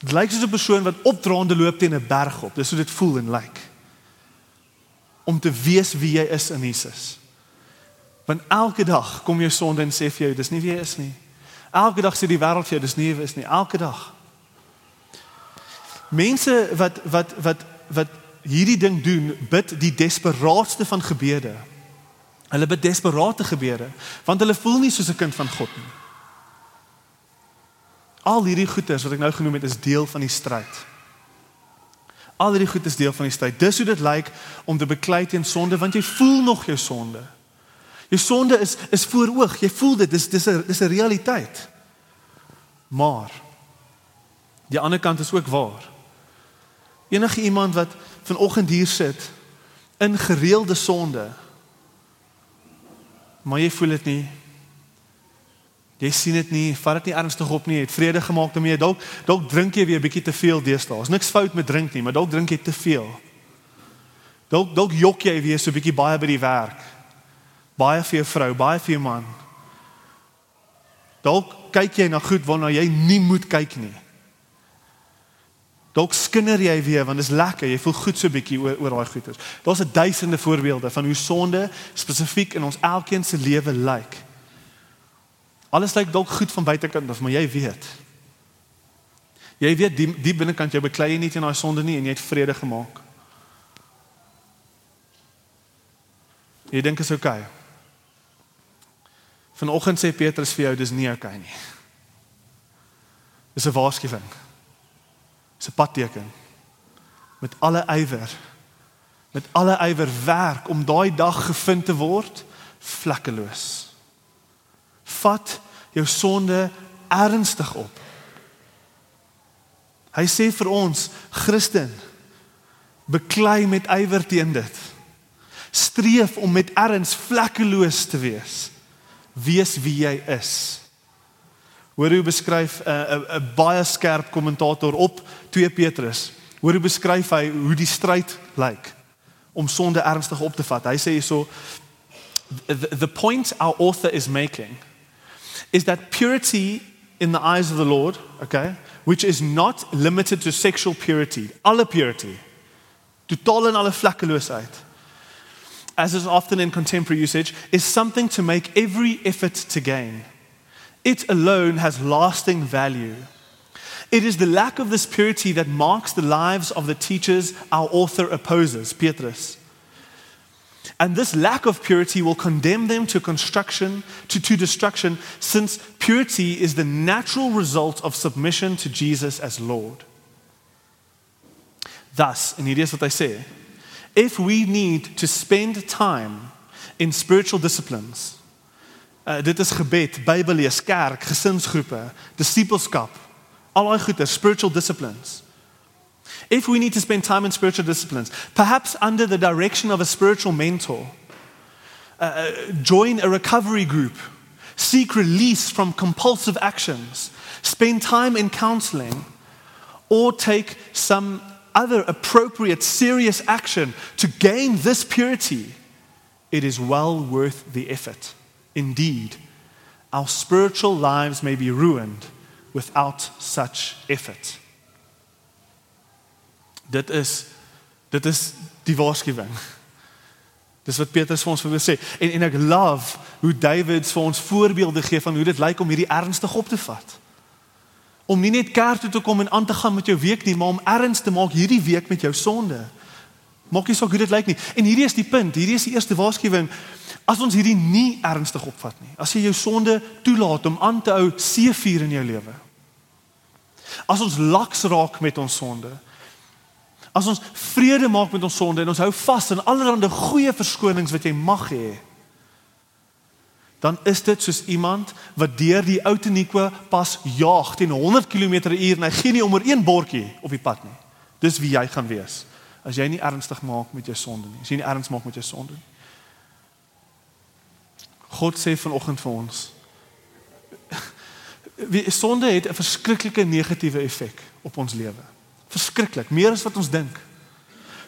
Dit 0.00 0.12
lyk 0.12 0.30
soos 0.30 0.42
'n 0.42 0.48
persoon 0.48 0.82
wat 0.82 1.02
opdraande 1.02 1.56
loop 1.56 1.78
teen 1.78 1.94
'n 1.94 2.06
berg 2.06 2.42
op. 2.42 2.54
Dis 2.54 2.68
hoe 2.68 2.78
dit 2.78 2.90
voel 2.90 3.18
en 3.18 3.30
lyk. 3.30 3.58
Om 5.24 5.40
te 5.40 5.50
weet 5.50 5.92
wie 5.98 6.12
jy 6.12 6.22
is 6.22 6.50
in 6.50 6.60
Jesus. 6.60 7.18
Want 8.24 8.42
elke 8.48 8.84
dag 8.84 9.22
kom 9.22 9.38
jou 9.38 9.50
sonde 9.50 9.82
en 9.82 9.90
sê 9.90 10.10
vir 10.10 10.26
jou 10.26 10.34
dis 10.34 10.50
nie 10.50 10.60
wie 10.60 10.72
jy 10.72 10.80
is 10.80 10.96
nie. 10.96 11.12
Elke 11.70 12.00
dag 12.00 12.16
sê 12.16 12.26
die 12.26 12.38
wêreld 12.38 12.66
vir 12.66 12.78
jou 12.78 12.80
dis 12.80 12.96
nie 12.96 13.06
wie 13.06 13.16
jy 13.16 13.22
is 13.22 13.34
nie. 13.34 13.44
Elke 13.44 13.78
dag. 13.78 14.14
Mense 16.08 16.68
wat 16.76 17.00
wat 17.04 17.34
wat 17.36 17.64
wat 17.86 18.08
hierdie 18.42 18.76
ding 18.76 19.02
doen, 19.02 19.36
bid 19.50 19.80
die 19.80 19.94
desperaatste 19.94 20.84
van 20.84 21.02
gebede. 21.02 21.54
Hulle 22.48 22.66
bid 22.66 22.82
desperate 22.82 23.44
gebede 23.44 23.88
want 24.24 24.40
hulle 24.40 24.54
voel 24.54 24.78
nie 24.78 24.90
soos 24.90 25.08
'n 25.08 25.16
kind 25.16 25.34
van 25.34 25.48
God 25.48 25.68
nie. 25.76 25.99
Al 28.30 28.46
hierdie 28.46 28.68
goeders 28.70 29.04
wat 29.06 29.16
ek 29.16 29.22
nou 29.22 29.32
genoem 29.34 29.58
het 29.58 29.66
is 29.66 29.78
deel 29.82 30.06
van 30.06 30.22
die 30.22 30.30
stryd. 30.30 30.78
Al 32.40 32.54
hierdie 32.54 32.70
goed 32.70 32.86
is 32.88 32.96
deel 32.96 33.12
van 33.16 33.26
die 33.26 33.34
stryd. 33.34 33.58
Dis 33.60 33.80
hoe 33.82 33.88
dit 33.88 34.04
lyk 34.04 34.30
om 34.70 34.78
te 34.78 34.88
beklei 34.88 35.24
teen 35.26 35.44
sonde 35.44 35.78
want 35.80 35.98
jy 35.98 36.02
voel 36.14 36.40
nog 36.46 36.64
jou 36.68 36.78
sonde. 36.78 37.24
Jou 38.10 38.20
sonde 38.20 38.58
is 38.62 38.76
is 38.94 39.04
voor 39.10 39.34
oog. 39.34 39.58
Jy 39.60 39.70
voel 39.70 39.96
dit. 40.02 40.10
Dis 40.10 40.28
dis 40.28 40.46
'n 40.46 40.64
dis 40.66 40.80
'n 40.80 40.92
realiteit. 40.94 41.68
Maar 42.88 43.30
die 44.68 44.80
ander 44.80 45.00
kant 45.00 45.20
is 45.20 45.32
ook 45.32 45.46
waar. 45.46 45.88
Enige 47.08 47.40
iemand 47.40 47.74
wat 47.74 47.94
vanoggend 48.22 48.68
hier 48.68 48.86
sit 48.86 49.30
in 49.98 50.18
gereelde 50.18 50.74
sonde 50.74 51.30
maar 53.42 53.60
jy 53.60 53.70
voel 53.72 53.96
dit 53.96 54.08
nie 54.08 54.20
Jy 56.00 56.10
sien 56.16 56.36
dit 56.38 56.52
nie, 56.54 56.68
vat 56.80 56.96
dit 57.00 57.10
nie 57.10 57.16
ernstig 57.20 57.50
op 57.52 57.66
nie. 57.68 57.82
Het 57.82 57.92
vrede 57.92 58.20
gemaak 58.24 58.54
daarmee. 58.54 58.78
Dalk 58.80 59.02
dalk 59.28 59.48
drink 59.50 59.76
jy 59.76 59.84
weer 59.86 60.00
bietjie 60.00 60.22
te 60.24 60.32
veel 60.32 60.62
deesdae. 60.64 60.96
Daar's 60.96 61.12
niks 61.12 61.32
fout 61.32 61.54
met 61.54 61.66
drink 61.68 61.92
nie, 61.92 62.02
maar 62.02 62.16
dalk 62.16 62.30
drink 62.32 62.54
jy 62.54 62.56
te 62.64 62.72
veel. 62.72 63.08
Dalk 64.48 64.72
dalk 64.74 64.94
jok 64.96 65.28
jy 65.28 65.36
weer 65.44 65.60
so 65.60 65.72
bietjie 65.76 65.92
baie 65.94 66.16
by 66.18 66.30
die 66.30 66.40
werk. 66.40 66.86
Baie 67.76 68.00
vir 68.08 68.20
jou 68.20 68.28
vrou, 68.32 68.54
baie 68.56 68.80
vir 68.80 68.94
jou 68.94 69.02
man. 69.04 69.26
Dalk 71.24 71.52
kyk 71.74 72.00
jy 72.00 72.08
na 72.08 72.22
goed 72.24 72.48
waarna 72.48 72.72
jy 72.72 72.86
nie 72.88 73.20
moet 73.20 73.44
kyk 73.52 73.76
nie. 73.82 73.92
Dalk 75.92 76.16
skinder 76.16 76.60
jy 76.64 76.78
weer 76.86 77.04
want 77.04 77.20
dit 77.20 77.28
is 77.28 77.34
lekker. 77.34 77.68
Jy 77.68 77.82
voel 77.84 77.98
goed 78.00 78.16
so 78.16 78.32
bietjie 78.32 78.56
oor 78.62 78.80
oor 78.80 78.96
daai 78.96 79.12
goeters. 79.12 79.44
Daar's 79.68 79.84
'n 79.84 79.92
duisende 79.92 80.38
voorbeelde 80.38 80.90
van 80.90 81.04
hoe 81.04 81.14
sonde 81.14 81.68
spesifiek 81.92 82.54
in 82.54 82.64
ons 82.64 82.80
elkeen 82.80 83.24
se 83.24 83.36
lewe 83.36 83.72
lyk. 83.72 83.84
Like. 83.84 84.29
Alles 85.70 85.94
lyk 85.94 86.12
dalk 86.12 86.28
goed 86.28 86.52
van 86.52 86.64
buitekant 86.64 87.10
af, 87.10 87.20
maar 87.20 87.30
jy 87.30 87.44
weet. 87.50 87.86
Jy 89.60 89.76
weet 89.76 89.96
die 89.96 90.08
die 90.22 90.34
binnekant 90.34 90.72
jou 90.72 90.82
beklei 90.82 91.18
nie 91.18 91.30
teen 91.30 91.44
daai 91.44 91.54
sonde 91.54 91.84
nie 91.84 91.98
en 91.98 92.08
jy 92.08 92.14
het 92.14 92.26
vrede 92.26 92.54
gemaak. 92.54 93.00
Jy 96.70 96.82
dink 96.86 97.02
is 97.02 97.10
oukei. 97.10 97.40
Okay. 97.40 97.48
Vanoggend 99.60 100.00
sê 100.00 100.12
Petrus 100.16 100.54
vir 100.56 100.70
jou 100.70 100.76
dis 100.80 100.94
nie 100.94 101.08
oukei 101.10 101.36
okay 101.36 101.42
nie. 101.42 101.56
Dis 103.54 103.66
'n 103.66 103.72
waarskuwing. 103.72 104.30
Dis 105.58 105.68
'n 105.68 105.74
padteken. 105.74 106.32
Met 107.40 107.54
alle 107.58 107.84
ywer 107.86 108.30
met 109.30 109.46
alle 109.52 109.78
ywer 109.88 110.08
werk 110.24 110.68
om 110.68 110.84
daai 110.84 111.14
dag 111.14 111.46
gevind 111.46 111.84
te 111.84 111.94
word 111.94 112.44
vlekkeloos 112.78 113.79
vat 115.20 115.56
jou 115.92 116.06
sonde 116.06 116.70
ernstig 117.10 117.74
op. 117.74 118.00
Hy 120.14 120.26
sê 120.30 120.48
vir 120.54 120.70
ons, 120.70 121.08
Christen, 121.30 121.90
Beklei 123.10 123.66
met 123.66 123.88
ywer 123.90 124.22
teen 124.26 124.52
dit. 124.54 124.76
Streef 125.70 126.36
om 126.38 126.52
met 126.52 126.70
erns 126.78 127.14
vlekkeloos 127.26 128.04
te 128.10 128.18
wees. 128.22 128.70
Wees 129.32 129.76
wie 129.82 129.96
jy 130.04 130.14
is. 130.30 130.52
Hoor 131.98 132.14
hoe 132.14 132.22
beskryf 132.22 132.80
'n 132.80 132.88
uh, 132.88 132.94
'n 132.94 133.22
uh, 133.22 133.34
uh, 133.36 133.54
baie 133.56 133.84
skerp 133.84 134.30
kommentator 134.30 134.94
op 134.94 135.22
2 135.50 135.70
Petrus. 135.70 136.32
Hoor 136.60 136.72
hoe 136.72 136.86
beskryf 136.86 137.30
hy 137.30 137.50
hoe 137.50 137.74
die 137.74 137.86
stryd 137.86 138.38
lyk 138.54 138.94
om 139.52 139.68
sonde 139.68 140.00
ernstig 140.00 140.40
op 140.40 140.54
te 140.54 140.62
vat. 140.62 140.84
Hy 140.84 140.96
sê 140.96 141.10
hierso 141.10 141.48
the, 142.66 142.88
the 142.98 143.08
point 143.08 143.52
our 143.58 143.74
author 143.78 144.12
is 144.12 144.28
making 144.28 144.76
is 145.72 145.84
that 145.84 146.10
purity 146.10 146.82
in 147.18 147.32
the 147.32 147.40
eyes 147.40 147.70
of 147.70 147.76
the 147.76 147.84
Lord, 147.84 148.18
okay, 148.42 148.76
which 149.04 149.24
is 149.24 149.42
not 149.42 149.92
limited 149.92 150.40
to 150.42 150.52
sexual 150.52 150.94
purity, 150.94 151.50
alle 151.64 151.84
purity, 151.84 152.38
totaal 153.28 153.68
en 153.68 153.76
alle 153.76 153.92
as 155.98 156.14
is 156.14 156.26
often 156.26 156.60
in 156.60 156.70
contemporary 156.70 157.20
usage, 157.20 157.54
is 157.72 157.84
something 157.84 158.28
to 158.30 158.42
make 158.42 158.74
every 158.76 159.20
effort 159.24 159.54
to 159.54 159.80
gain. 159.80 160.24
It 161.04 161.28
alone 161.28 161.76
has 161.76 162.00
lasting 162.00 162.62
value. 162.62 163.16
It 164.10 164.24
is 164.24 164.38
the 164.38 164.46
lack 164.46 164.78
of 164.78 164.88
this 164.88 165.04
purity 165.04 165.52
that 165.52 165.68
marks 165.68 166.14
the 166.14 166.22
lives 166.22 166.70
of 166.70 166.86
the 166.86 166.94
teachers 166.94 167.52
our 167.70 167.88
author 167.92 168.28
opposes, 168.28 168.94
Petrus. 168.94 169.58
And 171.00 171.16
this 171.16 171.34
lack 171.34 171.64
of 171.64 171.82
purity 171.82 172.20
will 172.20 172.34
condemn 172.34 172.86
them 172.86 173.06
to 173.06 173.20
construction, 173.20 174.02
to, 174.28 174.38
to 174.38 174.54
destruction, 174.54 175.16
since 175.40 175.78
purity 175.98 176.60
is 176.60 176.74
the 176.74 176.84
natural 176.84 177.50
result 177.50 178.04
of 178.04 178.14
submission 178.14 178.76
to 178.76 178.90
Jesus 178.90 179.40
as 179.40 179.58
Lord. 179.58 180.04
Thus, 182.14 182.58
and 182.58 182.68
here 182.68 182.80
is 182.80 182.92
what 182.92 183.02
I 183.02 183.08
say 183.08 183.42
if 184.14 184.38
we 184.38 184.66
need 184.66 185.16
to 185.16 185.26
spend 185.26 185.88
time 185.88 186.52
in 186.98 187.12
spiritual 187.12 187.60
disciplines, 187.60 188.36
uh, 189.26 189.40
dit 189.40 189.58
is 189.58 189.72
gebed, 189.72 190.24
Bybellees, 190.24 190.84
kerk, 190.84 191.24
gesinsgroepe, 191.24 192.10
disipelskap, 192.36 193.10
al 193.72 193.88
daai 193.88 193.98
goeie 193.98 194.26
spiritual 194.26 194.70
disciplines. 194.70 195.42
If 196.48 196.68
we 196.68 196.78
need 196.78 196.92
to 196.94 197.00
spend 197.00 197.24
time 197.24 197.44
in 197.44 197.50
spiritual 197.50 197.84
disciplines, 197.84 198.30
perhaps 198.54 198.96
under 199.00 199.26
the 199.26 199.38
direction 199.38 199.90
of 199.90 200.00
a 200.00 200.04
spiritual 200.04 200.52
mentor, 200.52 201.06
uh, 202.18 202.22
uh, 202.22 202.72
join 202.82 203.20
a 203.20 203.28
recovery 203.28 203.84
group, 203.84 204.14
seek 204.76 205.14
release 205.14 205.70
from 205.70 205.92
compulsive 205.92 206.56
actions, 206.60 207.30
spend 207.62 208.02
time 208.02 208.36
in 208.36 208.50
counseling, 208.50 209.24
or 210.08 210.32
take 210.32 210.76
some 210.92 211.40
other 211.74 212.04
appropriate, 212.06 212.82
serious 212.82 213.42
action 213.46 213.94
to 214.16 214.26
gain 214.26 214.76
this 214.76 215.04
purity, 215.04 215.74
it 216.50 216.64
is 216.64 216.80
well 216.80 217.22
worth 217.22 217.72
the 217.72 217.90
effort. 217.90 218.34
Indeed, 218.74 219.36
our 220.12 220.26
spiritual 220.26 220.96
lives 220.96 221.42
may 221.42 221.54
be 221.54 221.70
ruined 221.70 222.26
without 222.72 223.20
such 223.40 223.96
effort. 224.08 224.58
Dit 226.90 227.10
is 227.10 227.44
dit 228.10 228.26
is 228.26 228.52
die 228.82 228.96
waarskuwing. 228.98 229.50
Dis 230.82 230.98
wat 230.98 231.10
Petrus 231.14 231.44
vir 231.44 231.52
ons 231.52 231.62
wil 231.62 231.78
sê. 231.78 231.94
En 232.18 232.32
en 232.38 232.46
ek 232.48 232.56
love 232.58 233.18
hoe 233.44 233.52
David 233.54 234.06
vir 234.08 234.22
ons 234.22 234.40
voorbeelde 234.48 235.02
gee 235.06 235.20
van 235.22 235.36
hoe 235.38 235.44
dit 235.46 235.60
lyk 235.62 235.80
om 235.80 235.92
hierdie 235.92 236.08
ernstig 236.10 236.54
op 236.54 236.68
te 236.68 236.78
vat. 236.80 237.18
Om 238.26 238.40
nie 238.40 238.50
net 238.54 238.72
kerk 238.74 239.04
toe 239.04 239.10
te 239.10 239.22
kom 239.22 239.40
en 239.40 239.50
aan 239.50 239.66
te 239.66 239.74
gaan 239.74 239.94
met 239.94 240.06
jou 240.06 240.18
week 240.18 240.44
nie, 240.44 240.56
maar 240.56 240.74
om 240.74 240.82
erns 240.84 241.22
te 241.22 241.30
maak 241.30 241.54
hierdie 241.54 241.82
week 241.82 242.08
met 242.08 242.26
jou 242.26 242.32
sonde. 242.34 242.80
Maak 243.70 243.86
nie 243.86 243.94
saak 243.94 244.10
hoe 244.10 244.18
dit 244.18 244.30
lyk 244.30 244.50
nie. 244.50 244.58
En 244.74 244.86
hierdie 244.86 245.06
is 245.06 245.14
die 245.14 245.26
punt. 245.26 245.54
Hierdie 245.54 245.78
is 245.78 245.86
die 245.86 245.94
eerste 245.94 246.18
waarskuwing. 246.18 246.66
As 247.30 247.38
ons 247.42 247.54
hierdie 247.54 247.76
nie 247.78 248.18
ernstig 248.26 248.64
opvat 248.66 248.98
nie. 249.02 249.12
As 249.18 249.34
jy 249.34 249.44
jou 249.46 249.54
sonde 249.54 250.00
toelaat 250.26 250.66
om 250.66 250.78
aan 250.82 250.98
te 251.02 251.14
hou 251.14 251.30
seefuur 251.38 252.08
in 252.08 252.16
jou 252.18 252.24
lewe. 252.32 252.54
As 254.10 254.22
ons 254.22 254.38
laks 254.42 254.88
raak 254.90 255.20
met 255.22 255.38
ons 255.38 255.60
sonde. 255.62 255.90
As 257.12 257.26
ons 257.26 257.40
vrede 257.52 258.08
maak 258.08 258.32
met 258.32 258.42
ons 258.42 258.56
sonde 258.56 258.82
en 258.82 258.92
ons 258.92 259.02
hou 259.02 259.12
vas 259.12 259.50
aan 259.50 259.64
allerlei 259.64 260.10
goeie 260.10 260.52
verskonings 260.54 261.10
wat 261.10 261.26
jy 261.26 261.32
mag 261.34 261.66
hê. 261.72 261.98
Dan 263.80 263.98
is 264.04 264.22
dit 264.22 264.42
soos 264.42 264.64
iemand 264.64 265.12
wat 265.34 265.56
deur 265.58 265.84
die 265.84 265.98
ou 266.04 266.14
Teniqua 266.18 266.68
pas 266.92 267.16
jaag 267.24 267.74
teen 267.80 267.90
100 267.90 268.28
km/h 268.28 268.96
en 268.96 269.06
hy 269.08 269.10
gee 269.10 269.32
nie 269.32 269.44
om 269.44 269.54
oor 269.56 269.64
een 269.64 269.84
bordjie 269.84 270.28
op 270.42 270.52
die 270.52 270.60
pad 270.60 270.84
nie. 270.84 270.96
Dis 271.40 271.58
wie 271.58 271.72
jy 271.72 271.86
gaan 271.88 272.06
wees 272.06 272.44
as 272.84 272.96
jy 272.96 273.08
nie 273.12 273.20
ernstig 273.20 273.60
maak 273.62 273.92
met 273.92 274.06
jou 274.08 274.16
sonde 274.16 274.48
nie. 274.48 274.60
As 274.62 274.70
jy 274.72 274.78
nie 274.80 274.86
ernstig 274.88 275.12
maak 275.12 275.24
met 275.28 275.36
jou 275.36 275.44
sonde 275.44 275.74
nie. 275.76 275.88
God 278.40 278.56
sê 278.60 278.76
vanoggend 278.78 279.20
vir 279.20 279.32
ons 279.32 279.66
wie 281.92 282.04
sonde 282.12 282.52
het 282.52 282.68
'n 282.68 282.76
verskriklike 282.76 283.44
negatiewe 283.44 284.00
effek 284.04 284.42
op 284.62 284.76
ons 284.76 284.94
lewe. 284.94 285.24
Verskriklik, 285.70 286.30
meer 286.30 286.50
as 286.50 286.66
wat 286.66 286.76
ons 286.76 286.90
dink. 286.90 287.20